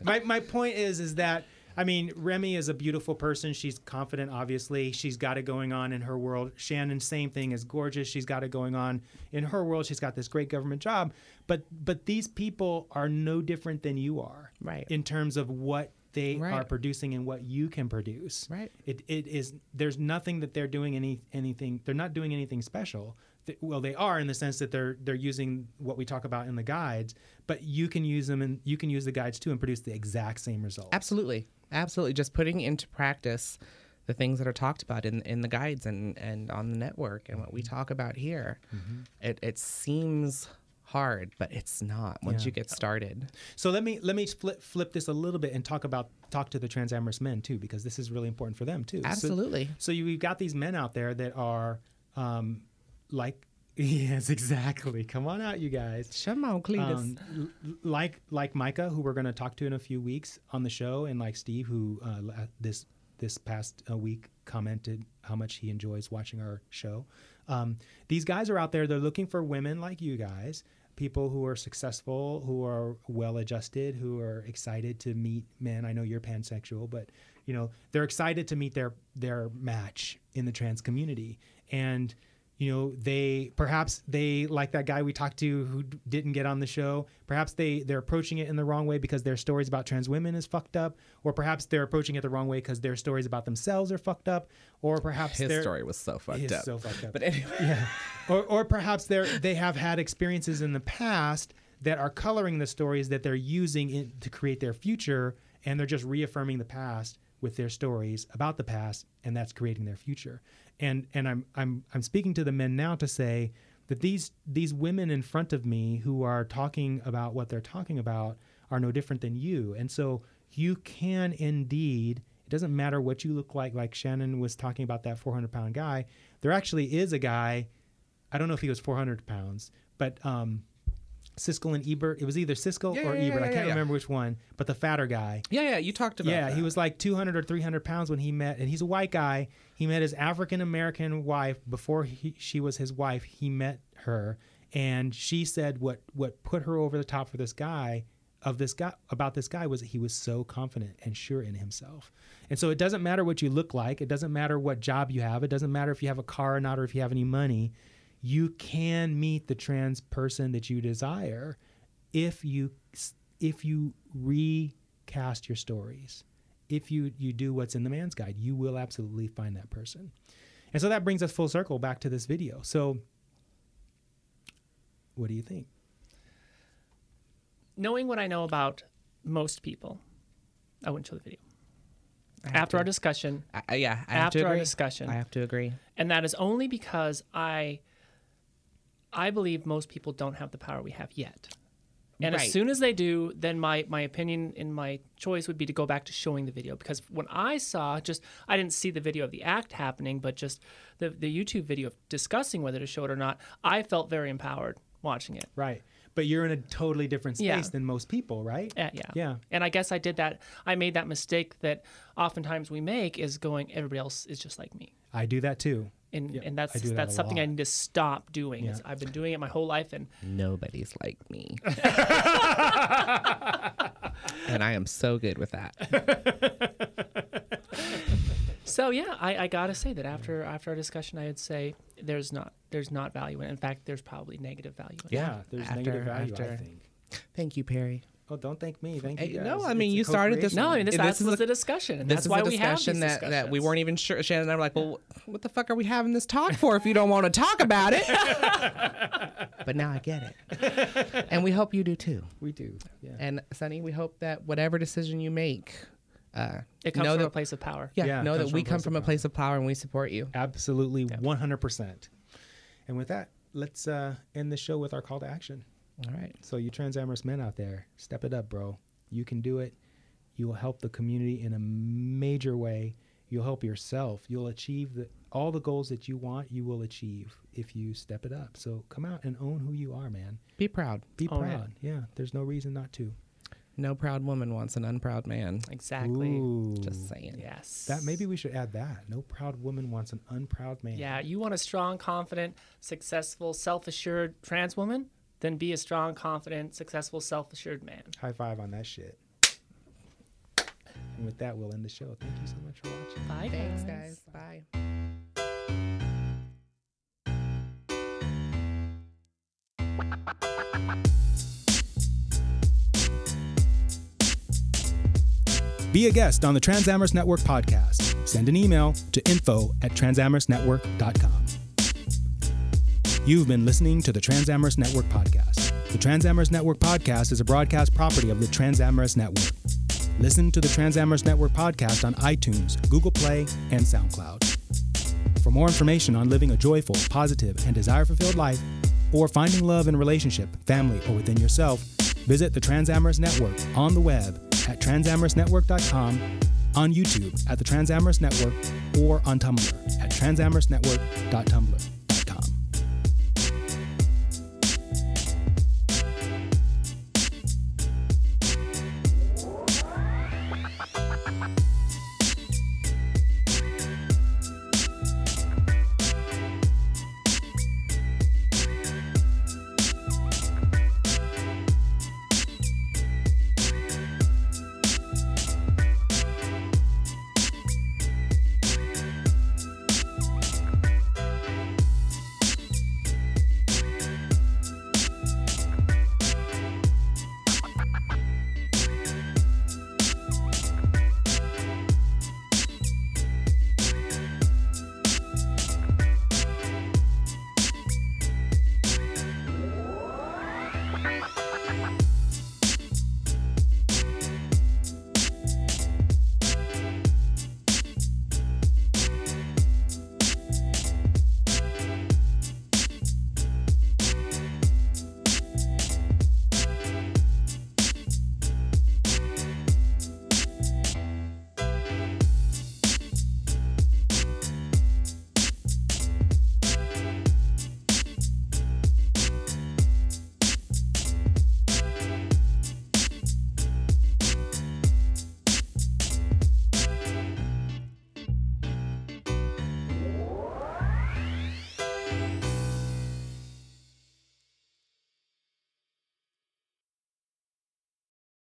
my 0.02 0.20
my 0.24 0.40
point 0.40 0.76
is 0.76 1.00
is 1.00 1.14
that 1.16 1.44
I 1.76 1.84
mean 1.84 2.12
Remy 2.16 2.56
is 2.56 2.68
a 2.68 2.74
beautiful 2.74 3.14
person. 3.14 3.52
She's 3.52 3.78
confident, 3.78 4.30
obviously. 4.30 4.92
She's 4.92 5.16
got 5.16 5.38
it 5.38 5.42
going 5.42 5.72
on 5.72 5.92
in 5.92 6.02
her 6.02 6.18
world. 6.18 6.52
Shannon, 6.56 7.00
same 7.00 7.30
thing, 7.30 7.52
is 7.52 7.64
gorgeous. 7.64 8.08
She's 8.08 8.24
got 8.26 8.44
it 8.44 8.50
going 8.50 8.74
on 8.74 9.02
in 9.32 9.44
her 9.44 9.64
world. 9.64 9.86
She's 9.86 10.00
got 10.00 10.14
this 10.14 10.28
great 10.28 10.48
government 10.48 10.82
job. 10.82 11.12
But 11.46 11.64
but 11.70 12.06
these 12.06 12.28
people 12.28 12.86
are 12.92 13.08
no 13.08 13.40
different 13.40 13.82
than 13.82 13.96
you 13.96 14.20
are, 14.20 14.52
Right. 14.60 14.86
In 14.90 15.02
terms 15.02 15.36
of 15.36 15.50
what 15.50 15.92
they 16.12 16.38
are 16.40 16.64
producing 16.64 17.14
and 17.14 17.24
what 17.24 17.42
you 17.42 17.68
can 17.68 17.88
produce. 17.88 18.46
Right. 18.50 18.72
It 18.86 19.02
it 19.08 19.26
is 19.26 19.54
there's 19.74 19.98
nothing 19.98 20.40
that 20.40 20.54
they're 20.54 20.68
doing 20.68 20.96
any 20.96 21.20
anything. 21.32 21.80
They're 21.84 21.94
not 21.94 22.12
doing 22.12 22.32
anything 22.32 22.62
special. 22.62 23.16
Well, 23.60 23.80
they 23.80 23.94
are 23.94 24.20
in 24.20 24.26
the 24.26 24.34
sense 24.34 24.58
that 24.58 24.70
they're 24.70 24.96
they're 25.02 25.14
using 25.14 25.68
what 25.78 25.96
we 25.96 26.04
talk 26.04 26.24
about 26.24 26.46
in 26.46 26.56
the 26.56 26.62
guides, 26.62 27.14
but 27.46 27.62
you 27.62 27.88
can 27.88 28.04
use 28.04 28.26
them 28.26 28.42
and 28.42 28.60
you 28.64 28.76
can 28.76 28.90
use 28.90 29.04
the 29.04 29.12
guides 29.12 29.38
too 29.38 29.50
and 29.50 29.58
produce 29.58 29.80
the 29.80 29.92
exact 29.92 30.40
same 30.40 30.62
result. 30.62 30.88
Absolutely. 30.92 31.46
Absolutely. 31.72 32.12
Just 32.12 32.32
putting 32.32 32.60
into 32.60 32.88
practice 32.88 33.58
the 34.06 34.14
things 34.14 34.38
that 34.38 34.48
are 34.48 34.52
talked 34.52 34.82
about 34.82 35.04
in, 35.04 35.22
in 35.22 35.40
the 35.40 35.46
guides 35.46 35.86
and, 35.86 36.18
and 36.18 36.50
on 36.50 36.72
the 36.72 36.76
network 36.76 37.28
and 37.28 37.38
what 37.38 37.52
we 37.52 37.62
mm-hmm. 37.62 37.74
talk 37.74 37.90
about 37.90 38.16
here. 38.16 38.58
Mm-hmm. 38.74 39.02
It, 39.20 39.38
it 39.40 39.58
seems 39.58 40.48
hard, 40.90 41.32
but 41.38 41.52
it's 41.52 41.82
not 41.82 42.18
once 42.22 42.42
Yeah. 42.42 42.46
you 42.46 42.50
get 42.52 42.70
started. 42.70 43.30
So 43.56 43.70
let 43.70 43.84
me 43.84 44.00
let 44.00 44.16
me 44.16 44.26
flip 44.26 44.62
flip 44.62 44.92
this 44.92 45.08
a 45.08 45.12
little 45.12 45.38
bit 45.40 45.52
and 45.52 45.64
talk 45.64 45.84
about 45.84 46.08
talk 46.30 46.50
to 46.50 46.58
the 46.58 46.68
trans 46.68 46.92
amorous 46.92 47.20
men 47.20 47.40
too 47.40 47.58
because 47.58 47.82
this 47.84 47.98
is 47.98 48.10
really 48.10 48.28
important 48.28 48.56
for 48.56 48.64
them 48.64 48.84
too. 48.84 49.00
Absolutely. 49.04 49.68
So, 49.78 49.92
you, 49.92 50.04
we've 50.04 50.18
got 50.18 50.38
these 50.38 50.54
men 50.54 50.74
out 50.74 50.92
there 50.94 51.14
that 51.14 51.36
are 51.36 51.80
um, 52.16 52.62
like 53.10 53.46
yes 53.76 54.30
exactly. 54.30 55.04
Come 55.04 55.26
on 55.28 55.40
out, 55.40 55.60
you 55.60 55.70
guys. 55.70 56.22
Come 56.24 56.44
on, 56.44 56.60
Cletus. 56.62 56.96
Um, 56.96 57.18
l- 57.64 57.74
like 57.84 58.20
like 58.30 58.54
Micah, 58.54 58.88
who 58.88 59.00
we're 59.00 59.12
going 59.14 59.26
to 59.26 59.32
talk 59.32 59.56
to 59.56 59.66
in 59.66 59.72
a 59.74 59.78
few 59.78 60.00
weeks 60.00 60.38
on 60.52 60.62
the 60.62 60.70
show, 60.70 61.06
and 61.06 61.18
like 61.20 61.36
Steve, 61.36 61.66
who 61.66 62.00
uh, 62.04 62.46
this 62.60 62.86
this 63.18 63.38
past 63.38 63.82
uh, 63.90 63.96
week 63.96 64.28
commented 64.44 65.04
how 65.22 65.36
much 65.36 65.56
he 65.56 65.70
enjoys 65.70 66.10
watching 66.10 66.40
our 66.40 66.62
show. 66.70 67.04
Um, 67.48 67.76
these 68.08 68.24
guys 68.24 68.50
are 68.50 68.58
out 68.58 68.72
there; 68.72 68.86
they're 68.86 68.98
looking 68.98 69.26
for 69.26 69.42
women 69.42 69.80
like 69.80 70.00
you 70.02 70.16
guys, 70.16 70.64
people 71.00 71.30
who 71.30 71.46
are 71.46 71.56
successful, 71.56 72.42
who 72.44 72.62
are 72.62 72.94
well 73.08 73.38
adjusted, 73.38 73.96
who 73.96 74.20
are 74.20 74.44
excited 74.46 75.00
to 75.00 75.14
meet 75.14 75.46
men. 75.58 75.86
I 75.86 75.94
know 75.94 76.02
you're 76.02 76.20
pansexual, 76.20 76.90
but 76.90 77.08
you 77.46 77.54
know 77.54 77.70
they're 77.90 78.04
excited 78.04 78.46
to 78.48 78.56
meet 78.56 78.74
their 78.74 78.92
their 79.16 79.48
match 79.58 80.18
in 80.34 80.44
the 80.44 80.52
trans 80.52 80.82
community, 80.82 81.38
and 81.72 82.14
you 82.60 82.70
know 82.70 82.92
they 82.98 83.50
perhaps 83.56 84.02
they 84.06 84.46
like 84.46 84.70
that 84.72 84.84
guy 84.86 85.02
we 85.02 85.12
talked 85.12 85.38
to 85.38 85.64
who 85.64 85.82
d- 85.82 85.98
didn't 86.08 86.32
get 86.32 86.44
on 86.44 86.60
the 86.60 86.66
show 86.66 87.06
perhaps 87.26 87.52
they 87.54 87.80
they're 87.80 87.98
approaching 87.98 88.36
it 88.38 88.48
in 88.48 88.54
the 88.54 88.64
wrong 88.64 88.86
way 88.86 88.98
because 88.98 89.22
their 89.22 89.36
stories 89.36 89.66
about 89.66 89.86
trans 89.86 90.08
women 90.10 90.34
is 90.34 90.44
fucked 90.46 90.76
up 90.76 90.96
or 91.24 91.32
perhaps 91.32 91.64
they're 91.64 91.82
approaching 91.82 92.16
it 92.16 92.20
the 92.20 92.28
wrong 92.28 92.46
way 92.48 92.58
because 92.58 92.78
their 92.80 92.94
stories 92.96 93.24
about 93.24 93.46
themselves 93.46 93.90
are 93.90 93.96
fucked 93.98 94.28
up 94.28 94.48
or 94.82 95.00
perhaps 95.00 95.38
His 95.38 95.48
they're- 95.48 95.62
story 95.62 95.82
was 95.82 95.96
so 95.96 96.18
fucked 96.18 96.52
up. 96.52 96.62
so 96.64 96.76
fucked 96.78 97.02
up. 97.04 97.12
But 97.14 97.22
anyway, 97.22 97.50
yeah. 97.60 97.86
Or, 98.28 98.42
or 98.44 98.64
perhaps 98.66 99.06
they're 99.06 99.26
they 99.26 99.54
have 99.54 99.74
had 99.74 99.98
experiences 99.98 100.60
in 100.60 100.72
the 100.74 100.80
past 100.80 101.54
that 101.82 101.96
are 101.98 102.10
coloring 102.10 102.58
the 102.58 102.66
stories 102.66 103.08
that 103.08 103.22
they're 103.22 103.34
using 103.34 103.88
in, 103.88 104.12
to 104.20 104.28
create 104.28 104.60
their 104.60 104.74
future 104.74 105.34
and 105.64 105.78
they're 105.78 105.86
just 105.86 106.04
reaffirming 106.04 106.58
the 106.58 106.64
past 106.64 107.18
with 107.40 107.56
their 107.56 107.68
stories 107.68 108.26
about 108.34 108.56
the 108.56 108.64
past 108.64 109.06
and 109.24 109.36
that's 109.36 109.52
creating 109.52 109.84
their 109.84 109.96
future. 109.96 110.42
And 110.78 111.06
and 111.14 111.28
i'm 111.28 111.44
i'm 111.56 111.84
i'm 111.94 112.02
speaking 112.02 112.34
to 112.34 112.44
the 112.44 112.52
men 112.52 112.76
now 112.76 112.94
to 112.96 113.08
say 113.08 113.52
that 113.88 114.00
these 114.00 114.32
these 114.46 114.72
women 114.72 115.10
in 115.10 115.22
front 115.22 115.52
of 115.52 115.66
me 115.66 115.98
who 115.98 116.22
are 116.22 116.44
talking 116.44 117.02
about 117.04 117.34
what 117.34 117.48
they're 117.48 117.60
talking 117.60 117.98
about 117.98 118.38
are 118.70 118.80
no 118.80 118.92
different 118.92 119.20
than 119.20 119.36
you. 119.36 119.74
And 119.78 119.90
so 119.90 120.22
you 120.52 120.76
can 120.76 121.32
indeed 121.34 122.22
it 122.46 122.50
doesn't 122.50 122.74
matter 122.74 123.00
what 123.00 123.24
you 123.24 123.32
look 123.32 123.54
like 123.54 123.74
like 123.74 123.94
shannon 123.94 124.40
was 124.40 124.56
talking 124.56 124.82
about 124.82 125.04
that 125.04 125.16
400 125.16 125.52
pound 125.52 125.74
guy 125.74 126.06
there 126.40 126.50
actually 126.50 126.86
is 126.98 127.12
a 127.12 127.18
guy 127.20 127.68
I 128.32 128.38
don't 128.38 128.48
know 128.48 128.54
if 128.54 128.60
he 128.60 128.68
was 128.68 128.80
400 128.80 129.26
pounds, 129.26 129.70
but 129.98 130.24
um, 130.24 130.62
Siskel 131.40 131.74
and 131.74 131.86
Ebert. 131.88 132.20
It 132.20 132.26
was 132.26 132.36
either 132.36 132.54
Siskel 132.54 132.94
Yeah, 132.94 133.08
or 133.08 133.14
yeah, 133.16 133.22
yeah, 133.22 133.28
Ebert. 133.32 133.42
I 133.42 133.46
can't 133.48 133.66
yeah. 133.66 133.72
remember 133.72 133.94
which 133.94 134.08
one, 134.08 134.36
but 134.58 134.66
the 134.66 134.74
fatter 134.74 135.06
guy. 135.06 135.42
yeah, 135.50 135.62
yeah, 135.62 135.78
you 135.78 135.92
talked 135.92 136.20
about 136.20 136.30
Yeah, 136.30 136.48
that. 136.48 136.54
he 136.56 136.62
was 136.62 136.76
like 136.76 136.98
200 136.98 137.34
or 137.36 137.42
300 137.42 137.82
pounds 137.84 138.10
when 138.10 138.18
he 138.18 138.30
met, 138.30 138.58
and 138.58 138.68
he's 138.68 138.82
a 138.82 138.86
white 138.86 139.10
guy. 139.10 139.48
He 139.74 139.86
met 139.86 140.02
his 140.02 140.12
African 140.12 140.60
American 140.60 141.24
wife 141.24 141.58
before 141.68 142.04
he, 142.04 142.34
she 142.38 142.60
was 142.60 142.76
his 142.76 142.92
wife. 142.92 143.22
He 143.24 143.48
met 143.48 143.80
her, 144.04 144.38
and 144.74 145.14
she 145.14 145.44
said 145.46 145.78
what 145.78 146.02
what 146.12 146.42
put 146.42 146.62
her 146.64 146.76
over 146.76 146.98
the 146.98 147.04
top 147.04 147.30
for 147.30 147.38
this 147.38 147.52
guy 147.54 148.04
of 148.42 148.56
this 148.58 148.72
guy 148.72 148.92
about 149.10 149.34
this 149.34 149.48
guy 149.48 149.66
was 149.66 149.80
that 149.80 149.86
he 149.86 149.98
was 149.98 150.14
so 150.14 150.44
confident 150.44 150.98
and 151.04 151.16
sure 151.16 151.42
in 151.42 151.54
himself. 151.54 152.10
And 152.48 152.58
so 152.58 152.70
it 152.70 152.78
doesn't 152.78 153.02
matter 153.02 153.22
what 153.24 153.42
you 153.42 153.50
look 153.50 153.74
like, 153.74 154.00
it 154.00 154.08
doesn't 154.08 154.32
matter 154.32 154.58
what 154.58 154.80
job 154.80 155.10
you 155.10 155.20
have, 155.22 155.42
it 155.44 155.48
doesn't 155.48 155.72
matter 155.72 155.90
if 155.92 156.02
you 156.02 156.08
have 156.08 156.18
a 156.18 156.22
car 156.22 156.56
or 156.56 156.60
not 156.60 156.78
or 156.78 156.84
if 156.84 156.94
you 156.94 157.00
have 157.02 157.12
any 157.12 157.24
money. 157.24 157.72
You 158.20 158.50
can 158.50 159.18
meet 159.18 159.46
the 159.48 159.54
trans 159.54 160.00
person 160.00 160.52
that 160.52 160.68
you 160.68 160.80
desire 160.80 161.56
if 162.12 162.44
you 162.44 162.70
if 163.40 163.64
you 163.64 163.94
recast 164.14 165.48
your 165.48 165.56
stories. 165.56 166.24
If 166.68 166.90
you 166.90 167.12
you 167.18 167.32
do 167.32 167.54
what's 167.54 167.74
in 167.74 167.82
the 167.82 167.90
man's 167.90 168.14
guide, 168.14 168.36
you 168.38 168.54
will 168.54 168.78
absolutely 168.78 169.26
find 169.26 169.56
that 169.56 169.70
person. 169.70 170.12
And 170.72 170.80
so 170.80 170.88
that 170.88 171.02
brings 171.02 171.22
us 171.22 171.32
full 171.32 171.48
circle 171.48 171.78
back 171.78 172.00
to 172.00 172.08
this 172.08 172.26
video. 172.26 172.60
So 172.62 172.98
what 175.14 175.28
do 175.28 175.34
you 175.34 175.42
think? 175.42 175.66
Knowing 177.76 178.06
what 178.06 178.18
I 178.18 178.26
know 178.26 178.44
about 178.44 178.82
most 179.24 179.62
people, 179.62 180.00
I 180.84 180.90
wouldn't 180.90 181.06
show 181.06 181.16
the 181.16 181.22
video. 181.22 181.40
After 182.44 182.72
to- 182.72 182.78
our 182.78 182.84
discussion, 182.84 183.44
I- 183.52 183.62
I- 183.68 183.74
yeah, 183.76 184.04
I 184.08 184.12
have 184.12 184.26
after 184.26 184.38
to 184.40 184.46
our 184.46 184.56
discussion, 184.56 185.10
I 185.10 185.14
have 185.14 185.30
to 185.32 185.42
agree. 185.42 185.72
and 185.96 186.10
that 186.10 186.24
is 186.24 186.34
only 186.34 186.68
because 186.68 187.22
I 187.34 187.80
I 189.12 189.30
believe 189.30 189.66
most 189.66 189.88
people 189.88 190.12
don't 190.12 190.34
have 190.34 190.50
the 190.50 190.58
power 190.58 190.82
we 190.82 190.92
have 190.92 191.10
yet. 191.14 191.48
And 192.22 192.34
Right. 192.34 192.44
as 192.44 192.52
soon 192.52 192.68
as 192.68 192.80
they 192.80 192.92
do, 192.92 193.32
then 193.34 193.58
my 193.58 193.86
my 193.88 194.02
opinion 194.02 194.52
and 194.56 194.74
my 194.74 195.00
choice 195.16 195.48
would 195.48 195.56
be 195.56 195.64
to 195.64 195.72
go 195.72 195.86
back 195.86 196.04
to 196.04 196.12
showing 196.12 196.44
the 196.44 196.52
video 196.52 196.76
because 196.76 197.00
when 197.10 197.26
I 197.30 197.56
saw 197.56 197.98
just 197.98 198.22
I 198.46 198.58
didn't 198.58 198.74
see 198.74 198.90
the 198.90 199.00
video 199.00 199.24
of 199.24 199.30
the 199.30 199.42
act 199.42 199.72
happening, 199.72 200.18
but 200.18 200.36
just 200.36 200.60
the 200.98 201.08
the 201.08 201.34
YouTube 201.34 201.62
video 201.64 201.86
of 201.88 201.96
discussing 202.10 202.60
whether 202.62 202.78
to 202.78 202.86
show 202.86 203.04
it 203.04 203.10
or 203.10 203.16
not, 203.16 203.40
I 203.64 203.82
felt 203.82 204.10
very 204.10 204.28
empowered 204.28 204.76
watching 205.00 205.36
it. 205.36 205.46
Right. 205.56 205.80
But 206.14 206.26
you're 206.26 206.44
in 206.44 206.50
a 206.50 206.56
totally 206.58 207.08
different 207.08 207.38
space 207.38 207.46
Yeah. 207.46 207.60
than 207.62 207.86
most 207.86 208.08
people, 208.08 208.44
right? 208.44 208.70
Yeah, 208.76 208.90
yeah. 208.92 209.02
Yeah. 209.14 209.36
And 209.50 209.64
I 209.64 209.70
guess 209.70 209.90
I 209.90 209.96
did 209.96 210.16
that. 210.16 210.42
I 210.66 210.74
made 210.74 210.92
that 210.94 211.06
mistake 211.06 211.58
that 211.60 211.84
oftentimes 212.18 212.70
we 212.70 212.82
make 212.82 213.18
is 213.18 213.38
going 213.38 213.72
everybody 213.72 213.98
else 214.00 214.26
is 214.26 214.38
just 214.38 214.58
like 214.58 214.74
me. 214.74 214.92
I 215.14 215.24
do 215.24 215.40
that 215.40 215.58
too. 215.58 215.90
And 216.12 216.34
Yeah, 216.34 216.40
and 216.44 216.58
that's 216.58 216.72
that 216.72 216.96
that's 216.96 217.12
a 217.12 217.16
something 217.16 217.38
I 217.38 217.46
need 217.46 217.58
to 217.58 217.64
stop 217.64 218.32
doing. 218.32 218.64
Yeah. 218.64 218.78
I've 218.84 218.98
been 218.98 219.12
doing 219.12 219.32
it 219.32 219.40
my 219.40 219.48
whole 219.48 219.66
life 219.66 219.92
and 219.92 220.06
Nobody's 220.22 220.92
like 221.02 221.18
me. 221.30 221.56
and 224.46 224.62
I 224.62 224.72
am 224.72 224.86
so 224.86 225.18
good 225.18 225.38
with 225.38 225.50
that. 225.52 225.76
So 228.64 228.90
yeah, 228.90 229.16
I, 229.20 229.36
I 229.36 229.46
gotta 229.48 229.74
say 229.74 229.92
that 229.94 230.06
after 230.06 230.42
after 230.44 230.70
our 230.70 230.76
discussion, 230.76 231.18
I'd 231.18 231.38
say 231.40 231.74
there's 232.02 232.32
not 232.32 232.52
there's 232.70 232.90
not 232.92 233.12
value 233.12 233.40
in 233.40 233.48
it. 233.48 233.50
In 233.50 233.56
fact, 233.56 233.84
there's 233.84 234.00
probably 234.02 234.38
negative 234.38 234.76
value 234.76 234.96
in 235.02 235.06
it. 235.06 235.12
Yeah, 235.12 235.42
there's 235.50 235.62
After- 235.66 235.76
negative 235.76 236.04
value, 236.04 236.34
I 236.38 236.42
after- 236.42 236.56
think. 236.56 236.80
Thank 237.34 237.56
you, 237.56 237.64
Perry. 237.64 238.02
Oh, 238.32 238.36
don't 238.36 238.60
thank 238.60 238.80
me. 238.80 239.00
Thank 239.00 239.20
you. 239.20 239.38
Guys. 239.38 239.44
no, 239.44 239.64
I 239.64 239.74
mean, 239.74 239.88
It's 239.90 239.96
you 239.96 240.04
started 240.04 240.40
this- 240.40 240.54
No, 240.54 240.68
I 240.68 240.76
mean 240.76 240.86
this, 240.86 240.96
This 240.96 241.04
this 241.04 241.20
is 241.22 241.26
was 241.26 241.40
a- 241.40 241.42
a 241.42 241.46
discussion, 241.46 242.00
and 242.00 242.08
This 242.08 242.14
that's 242.16 242.26
is 242.26 242.30
why 242.30 242.38
a 242.40 242.44
we 242.44 242.56
have 242.58 242.76
discussion 242.76 243.00
these 243.00 243.18
that, 243.18 243.30
that 243.30 243.50
we 243.50 243.58
weren't 243.58 243.80
even 243.80 243.96
sure. 243.96 244.22
Shannon 244.22 244.42
and 244.42 244.52
I 244.52 244.54
were 244.54 244.60
like, 244.60 244.76
well, 244.76 245.00
what 245.26 245.42
the 245.42 245.48
fuck 245.48 245.68
are 245.70 245.74
we 245.74 245.82
having 245.84 246.12
this 246.12 246.26
talk 246.26 246.54
for 246.54 246.76
if 246.76 246.86
you 246.86 246.94
don't 246.94 247.08
want 247.10 247.24
to 247.24 247.30
talk 247.40 247.60
about 247.60 247.92
it? 247.92 248.04
but 249.66 249.74
now 249.74 249.90
I 249.90 249.98
get 249.98 250.34
it. 250.50 251.26
And 251.30 251.42
we 251.42 251.50
hope 251.50 251.74
you 251.74 251.82
do 251.82 251.96
too. 251.96 252.22
we 252.40 252.52
do. 252.52 252.78
Yeah. 253.02 253.12
And 253.18 253.40
Sunny, 253.52 253.80
we 253.80 253.90
hope 253.92 254.18
that 254.20 254.46
whatever 254.46 254.78
decision 254.78 255.18
you 255.20 255.30
make, 255.32 255.74
uh, 256.34 256.58
It 256.84 256.92
comes 256.92 257.04
know 257.04 257.12
from 257.14 257.22
that, 257.22 257.26
a 257.26 257.30
place 257.30 257.52
of 257.52 257.58
power. 257.58 257.90
yeah, 257.96 258.04
Yeah, 258.04 258.22
know 258.22 258.38
that 258.38 258.52
we 258.52 258.62
come 258.62 258.80
from 258.80 258.94
a 258.94 259.00
place 259.00 259.24
of 259.24 259.32
power 259.34 259.56
and 259.56 259.66
we 259.66 259.74
support 259.74 260.12
you. 260.12 260.28
Absolutely, 260.34 261.06
100%. 261.06 262.08
And 262.86 262.96
with 262.96 263.08
that, 263.08 263.30
let's 263.54 263.88
uh, 263.88 264.14
end 264.36 264.52
the 264.52 264.56
show 264.56 264.78
with 264.78 264.94
our 264.94 265.02
call 265.02 265.18
to 265.20 265.26
action. 265.26 265.64
All 266.06 266.14
right. 266.14 266.34
So, 266.40 266.56
you 266.56 266.70
trans 266.70 266.96
amorous 266.96 267.24
men 267.24 267.40
out 267.40 267.56
there, 267.56 267.86
step 267.96 268.24
it 268.24 268.32
up, 268.32 268.48
bro. 268.48 268.78
You 269.10 269.24
can 269.24 269.40
do 269.40 269.58
it. 269.58 269.74
You 270.36 270.46
will 270.48 270.54
help 270.54 270.80
the 270.80 270.88
community 270.88 271.42
in 271.42 271.52
a 271.52 271.58
major 271.58 272.56
way. 272.56 272.96
You'll 273.28 273.44
help 273.44 273.62
yourself. 273.62 274.22
You'll 274.28 274.46
achieve 274.48 274.94
the, 274.94 275.08
all 275.30 275.52
the 275.52 275.60
goals 275.60 275.88
that 275.90 276.08
you 276.08 276.16
want, 276.16 276.50
you 276.50 276.64
will 276.64 276.82
achieve 276.82 277.36
if 277.54 277.76
you 277.76 277.92
step 277.94 278.24
it 278.24 278.32
up. 278.32 278.56
So, 278.56 278.84
come 278.88 279.04
out 279.04 279.24
and 279.24 279.36
own 279.40 279.60
who 279.60 279.72
you 279.72 279.92
are, 279.94 280.08
man. 280.10 280.38
Be 280.56 280.68
proud. 280.68 281.02
Be 281.16 281.28
Own 281.28 281.44
it. 281.44 281.48
proud. 281.48 281.72
Yeah, 281.82 282.00
there's 282.14 282.32
no 282.34 282.42
reason 282.42 282.72
not 282.72 282.92
to. 282.94 283.12
No 283.76 283.94
proud 283.94 284.24
woman 284.24 284.54
wants 284.54 284.76
an 284.76 284.84
unproud 284.84 285.26
man. 285.26 285.60
Exactly. 285.70 286.36
Ooh. 286.36 286.74
Just 286.80 287.08
saying. 287.08 287.36
Yes. 287.38 287.86
That 287.86 288.02
maybe 288.02 288.26
we 288.26 288.36
should 288.36 288.54
add 288.54 288.72
that. 288.72 289.08
No 289.08 289.22
proud 289.22 289.62
woman 289.62 289.90
wants 289.90 290.12
an 290.12 290.20
unproud 290.28 290.82
man. 290.84 290.98
Yeah, 290.98 291.20
you 291.20 291.38
want 291.38 291.54
a 291.54 291.58
strong, 291.58 291.96
confident, 291.96 292.58
successful, 292.80 293.54
self-assured 293.54 294.42
trans 294.42 294.76
woman? 294.76 295.06
Then 295.40 295.56
be 295.56 295.72
a 295.72 295.76
strong, 295.76 296.14
confident, 296.14 296.74
successful, 296.74 297.20
self-assured 297.20 297.82
man. 297.82 298.02
High 298.20 298.32
five 298.32 298.60
on 298.60 298.70
that 298.72 298.86
shit. 298.86 299.18
And 301.16 301.26
with 301.26 301.38
that, 301.38 301.56
we'll 301.56 301.72
end 301.74 301.84
the 301.84 301.88
show. 301.88 302.16
Thank 302.20 302.32
you 302.40 302.46
so 302.46 302.56
much 302.64 302.80
for 302.80 302.88
watching. 302.88 303.22
Bye, 303.28 303.48
Thanks, 303.50 303.82
guys. 303.82 304.20
Bye. 304.32 304.62
Be 315.92 316.06
a 316.06 316.12
guest 316.12 316.44
on 316.44 316.54
the 316.54 316.60
Transamorous 316.60 317.14
Network 317.14 317.40
podcast. 317.40 318.26
Send 318.26 318.48
an 318.48 318.56
email 318.56 318.94
to 319.12 319.20
info 319.28 319.74
at 319.82 319.90
transamorousnetwork.com. 319.92 321.59
You've 323.26 323.46
been 323.46 323.66
listening 323.66 324.00
to 324.02 324.12
the 324.12 324.20
Transamorous 324.20 324.78
Network 324.78 325.04
podcast. 325.06 325.72
The 325.92 325.98
Transamorous 325.98 326.50
Network 326.50 326.78
podcast 326.78 327.32
is 327.32 327.40
a 327.40 327.44
broadcast 327.44 327.94
property 327.94 328.30
of 328.30 328.40
the 328.40 328.46
Transamorous 328.46 329.14
Network. 329.14 329.52
Listen 330.18 330.50
to 330.50 330.60
the 330.60 330.68
Transamorous 330.68 331.24
Network 331.24 331.52
podcast 331.52 332.04
on 332.04 332.14
iTunes, 332.14 332.80
Google 332.88 333.10
Play, 333.10 333.40
and 333.70 333.82
SoundCloud. 333.82 335.42
For 335.42 335.50
more 335.50 335.66
information 335.68 336.16
on 336.16 336.30
living 336.30 336.52
a 336.52 336.56
joyful, 336.56 336.96
positive, 337.10 337.56
and 337.66 337.74
desire 337.74 338.06
fulfilled 338.06 338.36
life, 338.36 338.60
or 339.12 339.28
finding 339.28 339.64
love 339.64 339.86
in 339.86 339.96
relationship, 339.96 340.48
family, 340.64 340.98
or 341.06 341.16
within 341.16 341.36
yourself, 341.36 341.80
visit 342.26 342.54
the 342.54 342.60
Transamorous 342.60 343.20
Network 343.20 343.56
on 343.76 343.92
the 343.92 344.00
web 344.00 344.36
at 344.66 344.80
transamorousnetwork.com, 344.80 346.40
on 346.74 346.94
YouTube 346.94 347.50
at 347.50 347.58
the 347.58 347.64
Transamorous 347.64 348.22
Network, 348.22 348.54
or 348.98 349.20
on 349.26 349.38
Tumblr 349.38 350.00
at 350.02 350.10
transamorousnetwork.tumblr. 350.10 351.89